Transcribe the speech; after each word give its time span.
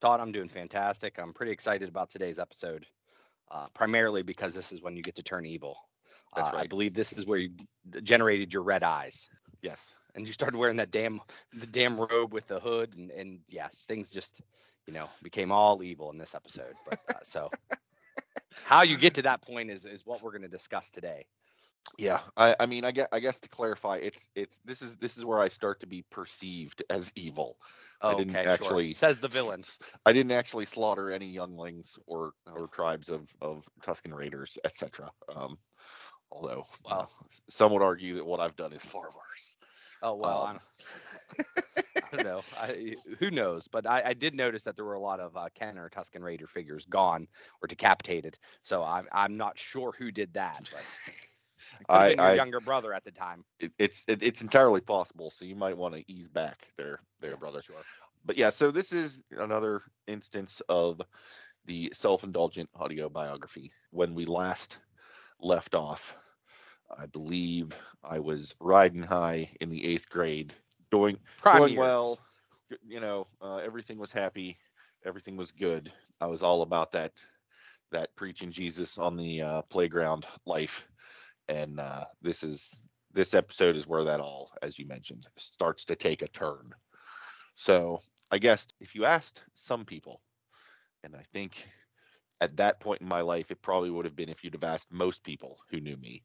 Todd, 0.00 0.20
I'm 0.20 0.32
doing 0.32 0.48
fantastic. 0.48 1.18
I'm 1.18 1.32
pretty 1.32 1.52
excited 1.52 1.88
about 1.88 2.10
today's 2.10 2.38
episode, 2.38 2.86
uh, 3.50 3.66
primarily 3.74 4.22
because 4.22 4.54
this 4.54 4.72
is 4.72 4.80
when 4.82 4.96
you 4.96 5.02
get 5.02 5.16
to 5.16 5.22
turn 5.22 5.44
evil. 5.44 5.76
That's 6.34 6.54
Uh, 6.54 6.58
I 6.58 6.66
believe 6.66 6.94
this 6.94 7.12
is 7.12 7.26
where 7.26 7.38
you 7.38 7.50
generated 8.02 8.52
your 8.52 8.62
red 8.62 8.82
eyes, 8.82 9.28
Yes. 9.62 9.94
and 10.14 10.26
you 10.26 10.32
started 10.32 10.56
wearing 10.56 10.76
that 10.76 10.90
damn 10.90 11.20
the 11.52 11.66
damn 11.66 12.00
robe 12.00 12.32
with 12.32 12.46
the 12.46 12.60
hood, 12.60 12.94
and, 12.94 13.10
and 13.10 13.40
yes, 13.48 13.84
things 13.86 14.10
just 14.12 14.40
you 14.86 14.92
know 14.94 15.08
became 15.22 15.52
all 15.52 15.82
evil 15.82 16.10
in 16.10 16.18
this 16.18 16.34
episode. 16.34 16.74
But 16.88 17.00
uh, 17.08 17.18
so 17.22 17.50
how 18.64 18.82
you 18.82 18.96
get 18.96 19.14
to 19.14 19.22
that 19.22 19.42
point 19.42 19.70
is 19.70 19.84
is 19.84 20.06
what 20.06 20.22
we're 20.22 20.30
going 20.32 20.42
to 20.42 20.48
discuss 20.48 20.90
today. 20.90 21.26
Yeah. 21.98 22.20
I, 22.36 22.56
I 22.60 22.66
mean 22.66 22.84
I 22.84 22.92
guess, 22.92 23.08
I 23.12 23.20
guess 23.20 23.40
to 23.40 23.48
clarify, 23.48 23.96
it's 23.96 24.28
it's 24.34 24.58
this 24.64 24.80
is 24.82 24.96
this 24.96 25.18
is 25.18 25.24
where 25.24 25.38
I 25.38 25.48
start 25.48 25.80
to 25.80 25.86
be 25.86 26.02
perceived 26.10 26.82
as 26.88 27.12
evil. 27.16 27.56
I 28.02 28.12
Oh, 28.12 28.16
didn't 28.16 28.36
okay, 28.36 28.48
actually- 28.48 28.92
sure. 28.92 28.94
says 28.96 29.18
the 29.18 29.28
villain. 29.28 29.62
I 30.06 30.12
didn't 30.12 30.32
actually 30.32 30.64
slaughter 30.64 31.10
any 31.10 31.26
younglings 31.26 31.98
or 32.06 32.32
or 32.46 32.68
tribes 32.68 33.08
of 33.10 33.28
of 33.42 33.68
Tusken 33.82 34.14
Raiders, 34.14 34.58
etc. 34.64 35.10
Um, 35.34 35.58
although 36.30 36.66
Wow. 36.84 37.08
some 37.48 37.72
would 37.72 37.82
argue 37.82 38.14
that 38.16 38.24
what 38.26 38.40
I've 38.40 38.56
done 38.56 38.72
is 38.72 38.84
far 38.84 39.04
worse. 39.10 39.56
Oh 40.02 40.14
well, 40.14 40.46
Um, 40.46 40.60
I 42.12 42.16
don't, 42.16 42.24
know. 42.24 42.40
I, 42.58 42.96
who 43.18 43.30
knows? 43.30 43.68
But 43.68 43.86
I, 43.86 44.02
I 44.06 44.14
did 44.14 44.34
notice 44.34 44.64
that 44.64 44.76
there 44.76 44.84
were 44.84 44.94
a 44.94 45.00
lot 45.00 45.20
of 45.20 45.36
uh, 45.36 45.48
Kenner 45.54 45.90
Tusken 45.90 46.22
Raider 46.22 46.46
figures 46.46 46.86
gone 46.86 47.28
or 47.62 47.66
decapitated. 47.68 48.38
So 48.62 48.82
I'm 48.82 49.06
I'm 49.12 49.36
not 49.36 49.58
sure 49.58 49.92
who 49.98 50.10
did 50.10 50.34
that, 50.34 50.68
but 50.72 50.80
it 50.80 51.04
could 51.04 51.14
have 51.14 51.29
I- 51.88 52.14
I- 52.18 52.34
younger 52.34 52.60
brother 52.60 52.92
at 52.92 53.04
the 53.04 53.10
time. 53.10 53.44
It, 53.58 53.72
it's 53.78 54.04
it, 54.08 54.22
it's 54.22 54.42
entirely 54.42 54.80
possible, 54.80 55.30
so 55.30 55.44
you 55.44 55.56
might 55.56 55.76
want 55.76 55.94
to 55.94 56.04
ease 56.10 56.28
back 56.28 56.68
there, 56.76 57.00
there, 57.20 57.36
brother. 57.36 57.62
Sure. 57.62 57.76
But 58.24 58.38
yeah, 58.38 58.50
so 58.50 58.70
this 58.70 58.92
is 58.92 59.22
another 59.30 59.82
instance 60.06 60.60
of 60.68 61.00
the 61.66 61.90
self-indulgent 61.94 62.68
audio 62.74 63.08
biography. 63.08 63.72
When 63.90 64.14
we 64.14 64.24
last 64.24 64.78
left 65.40 65.74
off, 65.74 66.16
I 66.96 67.06
believe 67.06 67.72
I 68.02 68.18
was 68.18 68.54
riding 68.60 69.02
high 69.02 69.50
in 69.60 69.70
the 69.70 69.84
eighth 69.86 70.10
grade, 70.10 70.52
doing 70.90 71.18
Prime 71.38 71.58
doing 71.58 71.72
years. 71.72 71.80
well. 71.80 72.18
You 72.86 73.00
know, 73.00 73.26
uh, 73.42 73.56
everything 73.56 73.98
was 73.98 74.12
happy, 74.12 74.56
everything 75.04 75.36
was 75.36 75.50
good. 75.50 75.92
I 76.20 76.26
was 76.26 76.42
all 76.42 76.62
about 76.62 76.92
that 76.92 77.12
that 77.90 78.14
preaching 78.14 78.50
Jesus 78.50 78.98
on 78.98 79.16
the 79.16 79.42
uh, 79.42 79.62
playground 79.62 80.26
life, 80.46 80.86
and 81.50 81.80
uh, 81.80 82.04
this 82.22 82.44
is 82.44 82.80
this 83.12 83.34
episode 83.34 83.76
is 83.76 83.86
where 83.88 84.04
that 84.04 84.20
all, 84.20 84.52
as 84.62 84.78
you 84.78 84.86
mentioned, 84.86 85.26
starts 85.36 85.84
to 85.86 85.96
take 85.96 86.22
a 86.22 86.28
turn. 86.28 86.70
So 87.56 88.00
I 88.30 88.38
guess 88.38 88.68
if 88.80 88.94
you 88.94 89.04
asked 89.04 89.44
some 89.54 89.84
people, 89.84 90.22
and 91.02 91.16
I 91.16 91.24
think 91.32 91.68
at 92.40 92.56
that 92.58 92.80
point 92.80 93.00
in 93.02 93.08
my 93.08 93.20
life, 93.22 93.50
it 93.50 93.62
probably 93.62 93.90
would 93.90 94.04
have 94.04 94.16
been 94.16 94.28
if 94.28 94.44
you'd 94.44 94.54
have 94.54 94.64
asked 94.64 94.92
most 94.92 95.24
people 95.24 95.58
who 95.70 95.80
knew 95.80 95.96
me, 95.96 96.22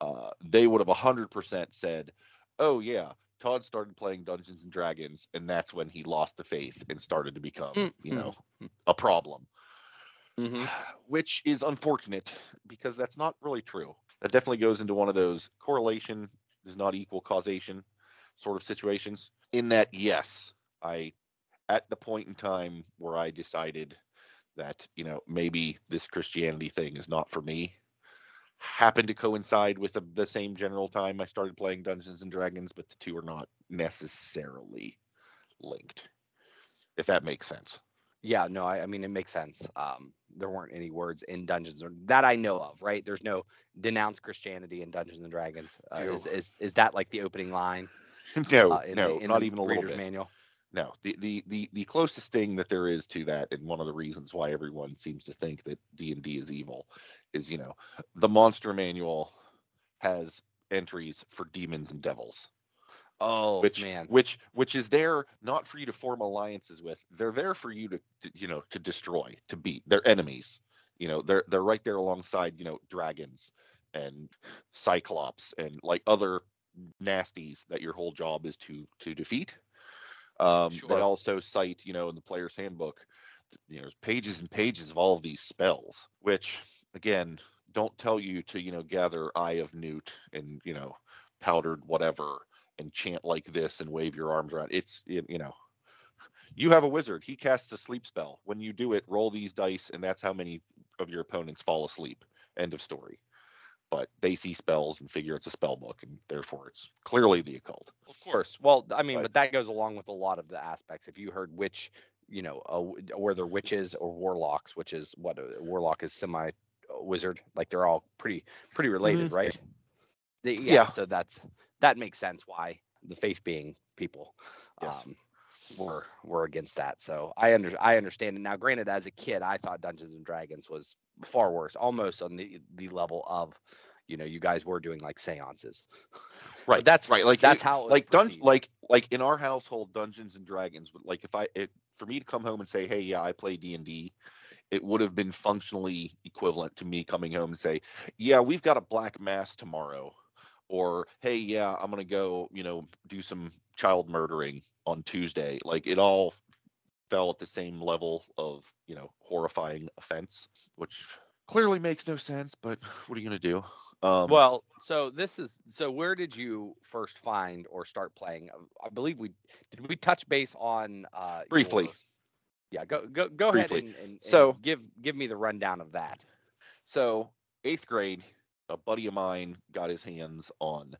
uh, 0.00 0.30
they 0.44 0.66
would 0.66 0.80
have 0.80 0.88
100% 0.88 1.74
said, 1.74 2.12
oh, 2.58 2.80
yeah, 2.80 3.12
Todd 3.40 3.64
started 3.64 3.96
playing 3.96 4.24
Dungeons 4.24 4.64
and 4.64 4.72
Dragons, 4.72 5.28
and 5.32 5.48
that's 5.48 5.72
when 5.72 5.88
he 5.88 6.04
lost 6.04 6.36
the 6.36 6.44
faith 6.44 6.84
and 6.90 7.00
started 7.00 7.34
to 7.36 7.40
become, 7.40 7.74
Mm, 7.74 7.92
you 8.02 8.12
mm, 8.12 8.16
know, 8.16 8.34
a 8.86 8.94
problem, 8.94 9.46
Mhm. 10.38 10.68
which 11.08 11.42
is 11.44 11.62
unfortunate 11.62 12.32
because 12.66 12.96
that's 12.96 13.16
not 13.16 13.36
really 13.40 13.62
true. 13.62 13.96
That 14.20 14.32
definitely 14.32 14.58
goes 14.58 14.80
into 14.80 14.94
one 14.94 15.08
of 15.08 15.14
those 15.16 15.50
correlation 15.58 16.30
does 16.64 16.76
not 16.76 16.94
equal 16.94 17.20
causation 17.20 17.84
sort 18.36 18.56
of 18.56 18.62
situations. 18.62 19.30
In 19.52 19.70
that, 19.70 19.88
yes, 19.92 20.52
I, 20.82 21.14
at 21.68 21.88
the 21.90 21.96
point 21.96 22.28
in 22.28 22.34
time 22.34 22.84
where 22.98 23.16
I 23.16 23.30
decided 23.30 23.98
that, 24.56 24.86
you 24.94 25.04
know, 25.04 25.20
maybe 25.26 25.78
this 25.88 26.06
Christianity 26.06 26.68
thing 26.68 26.96
is 26.96 27.08
not 27.08 27.30
for 27.30 27.42
me, 27.42 27.74
happened 28.58 29.08
to 29.08 29.14
coincide 29.14 29.78
with 29.78 29.92
the, 29.92 30.02
the 30.14 30.26
same 30.26 30.56
general 30.56 30.88
time 30.88 31.20
I 31.20 31.26
started 31.26 31.56
playing 31.56 31.82
Dungeons 31.82 32.22
and 32.22 32.30
Dragons, 32.30 32.72
but 32.72 32.88
the 32.88 32.96
two 33.00 33.16
are 33.16 33.22
not 33.22 33.48
necessarily 33.70 34.98
linked, 35.60 36.08
if 36.96 37.06
that 37.06 37.24
makes 37.24 37.46
sense. 37.46 37.80
Yeah, 38.22 38.48
no, 38.50 38.64
I, 38.64 38.82
I 38.82 38.86
mean 38.86 39.04
it 39.04 39.10
makes 39.10 39.32
sense. 39.32 39.68
Um, 39.76 40.12
there 40.36 40.48
weren't 40.48 40.72
any 40.74 40.90
words 40.90 41.22
in 41.22 41.46
Dungeons 41.46 41.82
or 41.82 41.92
that 42.06 42.24
I 42.24 42.36
know 42.36 42.58
of, 42.58 42.82
right? 42.82 43.04
There's 43.04 43.24
no 43.24 43.44
denounce 43.80 44.20
Christianity 44.20 44.82
in 44.82 44.90
Dungeons 44.90 45.22
and 45.22 45.30
Dragons. 45.30 45.76
Uh, 45.90 46.00
is, 46.00 46.26
is 46.26 46.56
is 46.58 46.74
that 46.74 46.94
like 46.94 47.10
the 47.10 47.22
opening 47.22 47.50
line? 47.50 47.88
no, 48.50 48.70
uh, 48.70 48.82
no, 48.94 49.18
the, 49.18 49.26
not 49.26 49.42
even 49.42 49.58
a 49.58 49.62
little 49.62 49.82
bit. 49.82 49.96
manual. 49.96 50.30
No, 50.72 50.92
the, 51.02 51.16
the 51.18 51.44
the 51.46 51.70
the 51.72 51.84
closest 51.84 52.30
thing 52.30 52.56
that 52.56 52.68
there 52.68 52.88
is 52.88 53.06
to 53.08 53.24
that, 53.24 53.48
and 53.52 53.66
one 53.66 53.80
of 53.80 53.86
the 53.86 53.92
reasons 53.92 54.34
why 54.34 54.52
everyone 54.52 54.96
seems 54.96 55.24
to 55.24 55.32
think 55.32 55.64
that 55.64 55.78
D 55.94 56.12
and 56.12 56.22
D 56.22 56.36
is 56.36 56.52
evil, 56.52 56.86
is 57.32 57.50
you 57.50 57.56
know 57.58 57.74
the 58.16 58.28
monster 58.28 58.74
manual 58.74 59.32
has 59.98 60.42
entries 60.70 61.24
for 61.30 61.46
demons 61.52 61.90
and 61.90 62.02
devils, 62.02 62.48
Oh 63.20 63.64
which 63.64 63.76
man, 63.76 64.08
which 64.08 64.38
which 64.52 64.74
is 64.74 64.88
there 64.88 65.24
not 65.42 65.66
for 65.66 65.78
you 65.78 65.86
to 65.86 65.92
form 65.92 66.20
alliances 66.20 66.82
with. 66.82 67.02
They're 67.10 67.32
there 67.32 67.54
for 67.54 67.70
you 67.70 67.88
to, 67.88 68.00
to 68.22 68.30
you 68.34 68.48
know 68.48 68.62
to 68.70 68.78
destroy, 68.78 69.34
to 69.48 69.56
beat. 69.56 69.82
They're 69.86 70.06
enemies. 70.06 70.60
You 70.98 71.08
know 71.08 71.22
they're 71.22 71.44
they're 71.48 71.62
right 71.62 71.82
there 71.84 71.96
alongside 71.96 72.58
you 72.58 72.64
know 72.64 72.78
dragons 72.88 73.52
and 73.94 74.28
cyclops 74.72 75.54
and 75.58 75.80
like 75.82 76.02
other 76.06 76.40
nasties 77.02 77.66
that 77.68 77.80
your 77.80 77.94
whole 77.94 78.12
job 78.12 78.46
is 78.46 78.56
to 78.58 78.86
to 79.00 79.14
defeat. 79.14 79.58
Um, 80.40 80.80
Sure. 80.80 81.02
also 81.02 81.40
cite, 81.40 81.84
you 81.84 81.92
know, 81.92 82.08
in 82.08 82.14
the 82.14 82.22
player's 82.22 82.56
handbook, 82.56 83.04
you 83.68 83.82
know, 83.82 83.90
pages 84.02 84.40
and 84.40 84.50
pages 84.50 84.90
of 84.90 84.98
all 84.98 85.16
of 85.16 85.22
these 85.22 85.40
spells, 85.42 86.08
which 86.20 86.60
again 86.94 87.40
don't 87.72 87.96
tell 87.98 88.20
you 88.20 88.42
to, 88.44 88.60
you 88.60 88.72
know, 88.72 88.82
gather 88.82 89.30
Eye 89.36 89.54
of 89.54 89.74
Newt 89.74 90.18
and 90.32 90.60
you 90.64 90.74
know, 90.74 90.96
powdered 91.40 91.84
whatever 91.84 92.38
and 92.78 92.92
chant 92.92 93.24
like 93.24 93.44
this 93.46 93.80
and 93.80 93.90
wave 93.90 94.14
your 94.14 94.32
arms 94.32 94.52
around. 94.52 94.68
It's 94.72 95.02
you 95.06 95.38
know, 95.38 95.54
you 96.54 96.70
have 96.70 96.84
a 96.84 96.88
wizard. 96.88 97.22
He 97.24 97.36
casts 97.36 97.72
a 97.72 97.78
sleep 97.78 98.06
spell. 98.06 98.40
When 98.44 98.60
you 98.60 98.72
do 98.72 98.92
it, 98.92 99.04
roll 99.06 99.30
these 99.30 99.52
dice, 99.52 99.90
and 99.90 100.02
that's 100.02 100.22
how 100.22 100.32
many 100.32 100.60
of 100.98 101.08
your 101.08 101.20
opponents 101.20 101.62
fall 101.62 101.84
asleep. 101.84 102.24
End 102.56 102.74
of 102.74 102.82
story. 102.82 103.18
But 103.90 104.10
they 104.20 104.34
see 104.34 104.52
spells 104.52 105.00
and 105.00 105.10
figure 105.10 105.34
it's 105.34 105.46
a 105.46 105.50
spell 105.50 105.76
book, 105.76 106.02
and 106.02 106.18
therefore 106.28 106.68
it's 106.68 106.90
clearly 107.04 107.40
the 107.40 107.56
occult. 107.56 107.90
Of 108.06 108.20
course. 108.20 108.58
Well, 108.60 108.86
I 108.94 109.02
mean, 109.02 109.16
Right. 109.16 109.22
but 109.22 109.34
that 109.34 109.52
goes 109.52 109.68
along 109.68 109.96
with 109.96 110.08
a 110.08 110.12
lot 110.12 110.38
of 110.38 110.48
the 110.48 110.62
aspects. 110.62 111.08
If 111.08 111.16
you 111.18 111.30
heard 111.30 111.56
witch, 111.56 111.90
you 112.28 112.42
know, 112.42 112.60
uh, 112.68 113.14
or 113.14 113.32
they're 113.32 113.46
witches 113.46 113.94
or 113.94 114.12
warlocks, 114.12 114.76
which 114.76 114.92
is 114.92 115.14
what 115.16 115.38
a 115.38 115.54
warlock 115.58 116.02
is 116.02 116.12
semi 116.12 116.50
wizard. 117.00 117.40
Like 117.54 117.70
they're 117.70 117.86
all 117.86 118.04
pretty 118.18 118.44
pretty 118.74 118.90
related, 118.90 119.32
right? 119.32 119.56
They- 120.44 120.56
yeah. 120.56 120.72
Yeah. 120.74 120.86
So 120.86 121.06
that's 121.06 121.40
that 121.80 121.96
makes 121.98 122.18
sense 122.18 122.42
why 122.46 122.80
the 123.02 123.16
faith 123.16 123.42
being 123.44 123.76
people 123.96 124.34
Yes. 124.82 125.04
um, 125.06 125.16
were 125.76 126.06
were 126.24 126.44
against 126.44 126.76
that. 126.76 127.00
So 127.02 127.32
I 127.36 127.54
under 127.54 127.72
I 127.80 127.96
understand 127.96 128.36
it 128.36 128.40
now. 128.42 128.56
Granted, 128.56 128.88
as 128.88 129.06
a 129.06 129.10
kid, 129.10 129.42
I 129.42 129.56
thought 129.58 129.80
Dungeons 129.80 130.14
and 130.14 130.24
Dragons 130.24 130.68
was 130.70 130.96
far 131.24 131.50
worse, 131.52 131.76
almost 131.76 132.22
on 132.22 132.36
the 132.36 132.60
the 132.74 132.88
level 132.88 133.24
of, 133.26 133.52
you 134.06 134.16
know, 134.16 134.24
you 134.24 134.40
guys 134.40 134.64
were 134.64 134.80
doing 134.80 135.00
like 135.00 135.18
seances. 135.18 135.88
Right. 136.66 136.84
that's- 136.84 137.08
right. 137.08 137.24
Like 137.24 137.40
that's 137.40 137.62
it- 137.62 137.64
how 137.64 137.84
it 137.86 137.90
like 137.90 138.10
Dun- 138.10 138.26
perceived. 138.26 138.44
like 138.44 138.68
like 138.90 139.08
in 139.10 139.22
our 139.22 139.38
household, 139.38 139.92
Dungeons 139.92 140.36
and 140.36 140.46
Dragons. 140.46 140.92
would- 140.92 141.04
Like 141.04 141.24
if 141.24 141.34
I 141.34 141.48
it 141.54 141.70
for 141.98 142.06
me 142.06 142.18
to 142.18 142.24
come 142.26 142.44
home 142.44 142.60
and 142.60 142.68
say, 142.68 142.86
hey, 142.86 143.00
yeah, 143.00 143.22
I 143.22 143.32
play 143.32 143.56
D 143.56 143.74
and 143.74 143.84
D, 143.84 144.12
it 144.70 144.84
would 144.84 145.00
have 145.00 145.14
been 145.14 145.32
functionally 145.32 146.12
equivalent 146.24 146.76
to 146.76 146.84
me 146.84 147.04
coming 147.04 147.32
home 147.32 147.50
and 147.50 147.58
say, 147.58 147.80
yeah, 148.18 148.40
we've 148.40 148.62
got 148.62 148.76
a 148.76 148.82
black 148.82 149.18
mass 149.18 149.56
tomorrow, 149.56 150.14
or 150.68 151.06
hey, 151.20 151.36
yeah, 151.36 151.74
I'm 151.80 151.90
gonna 151.90 152.04
go, 152.04 152.48
you 152.52 152.62
know, 152.62 152.86
do 153.06 153.22
some 153.22 153.52
child 153.76 154.08
murdering 154.08 154.62
on 154.86 155.02
Tuesday. 155.02 155.58
Like 155.64 155.86
it 155.86 155.98
all 155.98 156.34
fell 157.10 157.30
at 157.30 157.38
the 157.38 157.46
same 157.46 157.80
level 157.80 158.24
of 158.36 158.70
you 158.86 158.94
know 158.94 159.10
horrifying 159.20 159.88
offense, 159.96 160.48
which 160.76 161.06
clearly 161.46 161.78
makes 161.78 162.06
no 162.06 162.16
sense. 162.16 162.54
But 162.60 162.78
what 163.06 163.16
are 163.16 163.20
you 163.20 163.26
gonna 163.28 163.38
do? 163.38 163.64
Um, 164.02 164.28
Well, 164.30 164.62
so 164.82 165.10
this 165.10 165.38
is 165.38 165.58
so 165.70 165.90
where 165.90 166.14
did 166.14 166.36
you 166.36 166.76
first 166.82 167.18
find 167.18 167.66
or 167.70 167.84
start 167.84 168.14
playing? 168.14 168.50
I 168.84 168.90
believe 168.90 169.18
we 169.18 169.30
did 169.70 169.88
we 169.88 169.96
touch 169.96 170.28
base 170.28 170.54
on 170.58 171.06
uh 171.12 171.42
Briefly. 171.50 171.84
your- 171.84 171.92
Yeah, 172.70 172.84
go 172.84 173.06
go 173.06 173.28
go 173.28 173.48
ahead 173.48 173.72
and, 173.72 173.88
and, 173.88 173.96
and 173.96 174.18
So- 174.22 174.52
give 174.62 174.80
give 175.00 175.16
me 175.16 175.26
the 175.26 175.36
rundown 175.36 175.80
of 175.80 175.92
that. 175.92 176.24
So 176.84 177.30
eighth 177.64 177.86
grade, 177.86 178.22
a 178.68 178.76
buddy 178.76 179.06
of 179.06 179.14
mine 179.14 179.56
got 179.72 179.90
his 179.90 180.02
hands 180.02 180.50
on 180.60 180.94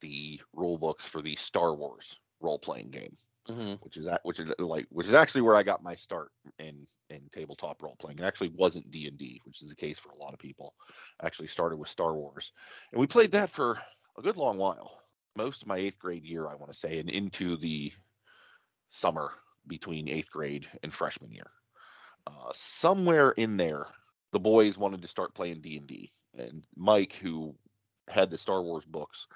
the 0.00 0.40
rule 0.52 0.78
books 0.78 1.06
for 1.06 1.20
the 1.20 1.36
Star 1.36 1.74
Wars 1.74 2.18
role 2.40 2.58
playing 2.58 2.90
game, 2.90 3.16
Mm-hmm. 3.48 3.74
which 3.82 3.96
is 3.96 4.06
that 4.06 4.20
which 4.24 4.40
is 4.40 4.52
like 4.58 4.86
which 4.90 5.06
is 5.06 5.14
actually 5.14 5.40
where 5.40 5.56
I 5.56 5.62
got 5.62 5.82
my 5.82 5.94
start 5.94 6.30
in 6.58 6.86
in 7.10 7.22
tabletop 7.32 7.82
role 7.82 7.96
playing. 7.98 8.18
It 8.18 8.24
actually 8.24 8.50
wasn't 8.50 8.90
D 8.90 9.06
and 9.08 9.16
D, 9.16 9.40
which 9.44 9.62
is 9.62 9.68
the 9.68 9.74
case 9.74 9.98
for 9.98 10.10
a 10.10 10.18
lot 10.18 10.34
of 10.34 10.38
people. 10.38 10.74
I 11.20 11.26
actually 11.26 11.48
started 11.48 11.78
with 11.78 11.88
Star 11.88 12.14
Wars, 12.14 12.52
and 12.92 13.00
we 13.00 13.06
played 13.06 13.32
that 13.32 13.50
for 13.50 13.78
a 14.18 14.22
good 14.22 14.36
long 14.36 14.58
while. 14.58 15.00
Most 15.36 15.62
of 15.62 15.68
my 15.68 15.78
eighth 15.78 15.98
grade 15.98 16.24
year, 16.24 16.46
I 16.46 16.56
want 16.56 16.72
to 16.72 16.78
say, 16.78 16.98
and 16.98 17.08
into 17.08 17.56
the 17.56 17.92
summer 18.90 19.32
between 19.66 20.08
eighth 20.08 20.30
grade 20.30 20.66
and 20.82 20.92
freshman 20.92 21.32
year. 21.32 21.50
Uh, 22.26 22.50
somewhere 22.52 23.30
in 23.30 23.56
there, 23.56 23.86
the 24.32 24.40
boys 24.40 24.76
wanted 24.76 25.02
to 25.02 25.08
start 25.08 25.34
playing 25.34 25.60
D 25.60 25.76
and 25.78 25.86
D, 25.86 26.12
and 26.38 26.64
Mike, 26.76 27.14
who 27.14 27.54
had 28.08 28.30
the 28.30 28.38
Star 28.38 28.62
Wars 28.62 28.84
books, 28.84 29.26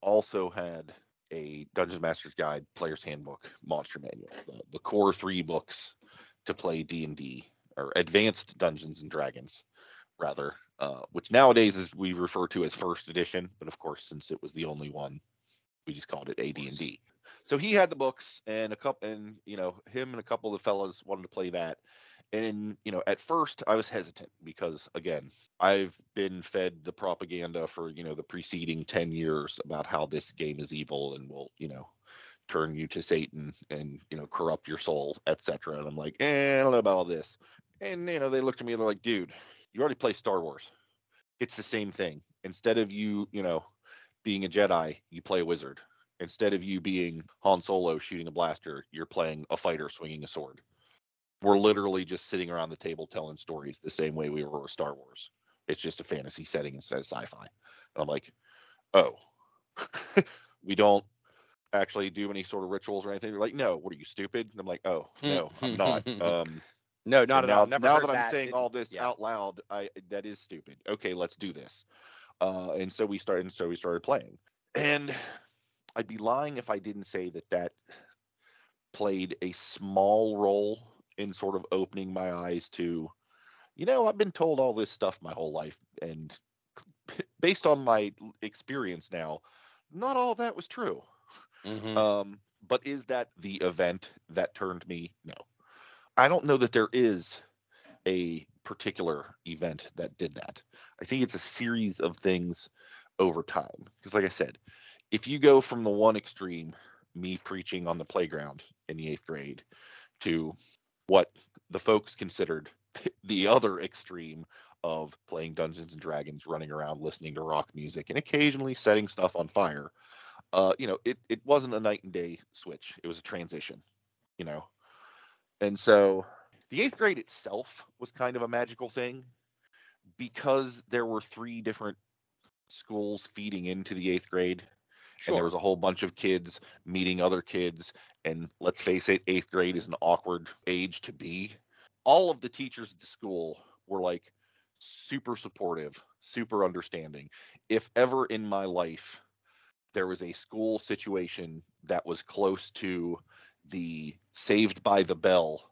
also 0.00 0.50
had 0.50 0.92
a 1.32 1.66
Dungeons 1.74 2.00
Master's 2.00 2.34
Guide, 2.34 2.66
Player's 2.74 3.04
Handbook, 3.04 3.50
Monster 3.64 4.00
Manual, 4.00 4.30
the, 4.46 4.60
the 4.72 4.78
core 4.78 5.12
three 5.12 5.42
books 5.42 5.94
to 6.46 6.54
play 6.54 6.82
D 6.82 7.04
and 7.04 7.16
D 7.16 7.44
or 7.76 7.92
Advanced 7.94 8.58
Dungeons 8.58 9.02
and 9.02 9.10
Dragons, 9.10 9.64
rather, 10.18 10.54
uh, 10.78 11.02
which 11.12 11.30
nowadays 11.30 11.76
is 11.76 11.94
we 11.94 12.12
refer 12.12 12.48
to 12.48 12.64
as 12.64 12.74
First 12.74 13.08
Edition, 13.08 13.50
but 13.58 13.68
of 13.68 13.78
course, 13.78 14.04
since 14.04 14.30
it 14.30 14.42
was 14.42 14.52
the 14.52 14.64
only 14.64 14.90
one, 14.90 15.20
we 15.86 15.94
just 15.94 16.08
called 16.08 16.28
it 16.28 16.40
AD 16.40 16.58
and 16.58 16.76
D. 16.76 17.00
So 17.46 17.56
he 17.56 17.72
had 17.72 17.88
the 17.88 17.96
books, 17.96 18.42
and 18.46 18.72
a 18.72 18.76
couple, 18.76 19.08
and 19.08 19.36
you 19.46 19.56
know, 19.56 19.80
him 19.90 20.10
and 20.10 20.20
a 20.20 20.24
couple 20.24 20.52
of 20.52 20.60
the 20.60 20.64
fellas 20.64 21.02
wanted 21.04 21.22
to 21.22 21.28
play 21.28 21.50
that. 21.50 21.78
And 22.32 22.76
you 22.84 22.92
know, 22.92 23.02
at 23.06 23.20
first 23.20 23.62
I 23.66 23.74
was 23.74 23.88
hesitant 23.88 24.30
because 24.44 24.88
again, 24.94 25.30
I've 25.60 25.96
been 26.14 26.42
fed 26.42 26.84
the 26.84 26.92
propaganda 26.92 27.66
for 27.66 27.90
you 27.90 28.04
know 28.04 28.14
the 28.14 28.22
preceding 28.22 28.84
10 28.84 29.12
years 29.12 29.58
about 29.64 29.86
how 29.86 30.06
this 30.06 30.32
game 30.32 30.60
is 30.60 30.72
evil 30.72 31.14
and 31.14 31.28
will 31.28 31.50
you 31.58 31.68
know 31.68 31.88
turn 32.48 32.74
you 32.74 32.86
to 32.88 33.02
satan 33.02 33.52
and 33.68 34.00
you 34.10 34.16
know 34.16 34.26
corrupt 34.26 34.68
your 34.68 34.78
soul 34.78 35.16
etc 35.26 35.78
and 35.78 35.86
i'm 35.86 35.96
like 35.96 36.16
eh, 36.20 36.58
i 36.58 36.62
don't 36.62 36.72
know 36.72 36.78
about 36.78 36.96
all 36.96 37.04
this. 37.04 37.36
And 37.80 38.08
you 38.08 38.18
know 38.18 38.30
they 38.30 38.40
looked 38.40 38.60
at 38.60 38.66
me 38.66 38.72
and 38.72 38.80
they're 38.80 38.86
like 38.86 39.02
dude 39.02 39.32
you 39.72 39.80
already 39.80 39.96
play 39.96 40.12
star 40.12 40.40
wars. 40.40 40.70
It's 41.40 41.56
the 41.56 41.62
same 41.62 41.92
thing. 41.92 42.22
Instead 42.42 42.78
of 42.78 42.90
you 42.90 43.28
you 43.32 43.42
know 43.42 43.64
being 44.24 44.44
a 44.44 44.48
jedi 44.48 44.96
you 45.10 45.22
play 45.22 45.40
a 45.40 45.44
wizard. 45.44 45.80
Instead 46.20 46.52
of 46.54 46.64
you 46.64 46.80
being 46.80 47.22
han 47.40 47.62
solo 47.62 47.98
shooting 47.98 48.26
a 48.28 48.32
blaster 48.32 48.84
you're 48.92 49.06
playing 49.06 49.44
a 49.50 49.56
fighter 49.56 49.88
swinging 49.88 50.24
a 50.24 50.28
sword 50.28 50.60
we're 51.42 51.58
literally 51.58 52.04
just 52.04 52.28
sitting 52.28 52.50
around 52.50 52.70
the 52.70 52.76
table 52.76 53.06
telling 53.06 53.36
stories 53.36 53.80
the 53.82 53.90
same 53.90 54.14
way 54.14 54.28
we 54.28 54.44
were 54.44 54.60
with 54.60 54.70
star 54.70 54.94
wars 54.94 55.30
it's 55.68 55.80
just 55.80 56.00
a 56.00 56.04
fantasy 56.04 56.44
setting 56.44 56.74
instead 56.74 56.98
of 56.98 57.04
sci-fi. 57.04 57.40
And 57.40 58.02
I'm 58.02 58.08
like, 58.08 58.32
oh, 58.94 59.14
we 60.64 60.74
don't 60.74 61.04
actually 61.72 62.10
do 62.10 62.30
any 62.30 62.42
sort 62.42 62.64
of 62.64 62.70
rituals 62.70 63.06
or 63.06 63.10
anything. 63.10 63.30
They're 63.30 63.40
like, 63.40 63.54
no, 63.54 63.76
what 63.76 63.92
are 63.92 63.98
you 63.98 64.06
stupid? 64.06 64.48
And 64.50 64.58
I'm 64.58 64.66
like, 64.66 64.80
oh, 64.84 65.08
no, 65.22 65.52
I'm 65.62 65.76
not. 65.76 66.08
Um, 66.20 66.62
No, 67.06 67.24
not 67.24 67.44
at 67.44 67.48
now, 67.48 67.60
all. 67.60 67.66
Never 67.66 67.86
now 67.86 68.00
that 68.00 68.10
I'm 68.10 68.30
saying 68.30 68.52
all 68.52 68.68
this 68.68 68.92
yeah. 68.92 69.06
out 69.06 69.18
loud, 69.18 69.62
I 69.70 69.88
that 70.10 70.26
is 70.26 70.40
stupid. 70.40 70.76
Okay, 70.86 71.14
let's 71.14 71.36
do 71.36 71.54
this. 71.54 71.86
Uh, 72.38 72.72
and 72.72 72.92
so 72.92 73.06
we 73.06 73.16
started. 73.16 73.46
And 73.46 73.52
so 73.52 73.66
we 73.66 73.76
started 73.76 74.02
playing. 74.02 74.36
And 74.74 75.14
I'd 75.96 76.06
be 76.06 76.18
lying 76.18 76.58
if 76.58 76.68
I 76.68 76.78
didn't 76.78 77.04
say 77.04 77.30
that 77.30 77.48
that 77.48 77.72
played 78.92 79.36
a 79.40 79.52
small 79.52 80.36
role 80.36 80.80
in 81.18 81.34
sort 81.34 81.56
of 81.56 81.66
opening 81.72 82.12
my 82.12 82.32
eyes 82.32 82.70
to, 82.70 83.10
you 83.76 83.86
know, 83.86 84.08
I've 84.08 84.18
been 84.18 84.32
told 84.32 84.60
all 84.60 84.74
this 84.74 84.90
stuff 84.90 85.22
my 85.22 85.32
whole 85.32 85.52
life, 85.52 85.78
and 86.02 86.38
based 87.40 87.66
on 87.66 87.84
my 87.84 88.12
experience 88.42 89.12
now, 89.12 89.40
not 89.92 90.16
all 90.16 90.32
of 90.32 90.38
that 90.38 90.56
was 90.56 90.68
true. 90.68 91.02
Mhm. 91.64 92.02
Um, 92.02 92.40
but 92.66 92.86
is 92.86 93.06
that 93.06 93.30
the 93.38 93.56
event 93.56 94.12
that 94.30 94.54
turned 94.54 94.86
me? 94.88 95.12
No. 95.24 95.34
I 96.16 96.28
don't 96.28 96.44
know 96.44 96.56
that 96.58 96.72
there 96.72 96.88
is 96.92 97.42
a 98.06 98.46
particular 98.64 99.34
event 99.46 99.90
that 99.96 100.16
did 100.18 100.34
that. 100.34 100.62
I 101.00 101.04
think 101.04 101.22
it's 101.22 101.34
a 101.34 101.38
series 101.40 102.00
of 102.00 102.16
things 102.18 102.68
over 103.18 103.42
time. 103.42 103.86
Because, 104.00 104.14
like 104.14 104.24
I 104.24 104.30
said, 104.30 104.58
if 105.10 105.26
you 105.26 105.38
go 105.38 105.60
from 105.60 105.84
the 105.84 105.90
one 105.90 106.16
extreme, 106.16 106.76
me 107.14 107.38
preaching 107.38 107.88
on 107.88 107.98
the 107.98 108.04
playground 108.04 108.64
in 108.88 108.96
the 108.96 109.08
eighth 109.08 109.26
grade, 109.26 109.64
to 110.22 110.56
what 111.08 111.30
the 111.70 111.80
folks 111.80 112.14
considered 112.14 112.70
the 113.24 113.48
other 113.48 113.80
extreme 113.80 114.46
of 114.84 115.18
playing 115.26 115.54
Dungeons 115.54 115.92
and 115.92 116.00
Dragons, 116.00 116.46
running 116.46 116.70
around 116.70 117.00
listening 117.00 117.34
to 117.34 117.42
rock 117.42 117.68
music, 117.74 118.10
and 118.10 118.18
occasionally 118.18 118.74
setting 118.74 119.08
stuff 119.08 119.34
on 119.34 119.48
fire 119.48 119.90
uh, 120.52 120.72
you 120.78 120.86
know, 120.86 120.98
it 121.04 121.18
it 121.28 121.40
wasn't 121.44 121.74
a 121.74 121.80
night 121.80 122.02
and 122.04 122.12
day 122.12 122.38
switch. 122.52 122.94
It 123.02 123.08
was 123.08 123.18
a 123.18 123.22
transition, 123.22 123.82
you 124.38 124.44
know. 124.44 124.64
And 125.60 125.78
so 125.78 126.26
the 126.70 126.82
eighth 126.82 126.96
grade 126.96 127.18
itself 127.18 127.84
was 127.98 128.12
kind 128.12 128.36
of 128.36 128.42
a 128.42 128.48
magical 128.48 128.88
thing 128.88 129.24
because 130.16 130.82
there 130.88 131.04
were 131.04 131.20
three 131.20 131.60
different 131.60 131.98
schools 132.68 133.28
feeding 133.34 133.66
into 133.66 133.94
the 133.94 134.10
eighth 134.10 134.30
grade. 134.30 134.62
And 135.26 135.36
there 135.36 135.44
was 135.44 135.54
a 135.54 135.58
whole 135.58 135.76
bunch 135.76 136.02
of 136.02 136.14
kids 136.14 136.60
meeting 136.86 137.20
other 137.20 137.42
kids. 137.42 137.92
And 138.24 138.48
let's 138.60 138.80
face 138.80 139.08
it, 139.08 139.22
eighth 139.26 139.50
grade 139.50 139.76
is 139.76 139.86
an 139.86 139.94
awkward 140.00 140.48
age 140.66 141.00
to 141.02 141.12
be. 141.12 141.52
All 142.04 142.30
of 142.30 142.40
the 142.40 142.48
teachers 142.48 142.92
at 142.92 143.00
the 143.00 143.06
school 143.06 143.58
were 143.86 144.00
like 144.00 144.32
super 144.78 145.36
supportive, 145.36 146.02
super 146.20 146.64
understanding. 146.64 147.28
If 147.68 147.90
ever 147.96 148.26
in 148.26 148.46
my 148.46 148.64
life 148.64 149.20
there 149.94 150.06
was 150.06 150.22
a 150.22 150.32
school 150.32 150.78
situation 150.78 151.62
that 151.84 152.06
was 152.06 152.22
close 152.22 152.70
to 152.70 153.18
the 153.70 154.14
saved 154.34 154.82
by 154.82 155.02
the 155.02 155.16
bell 155.16 155.62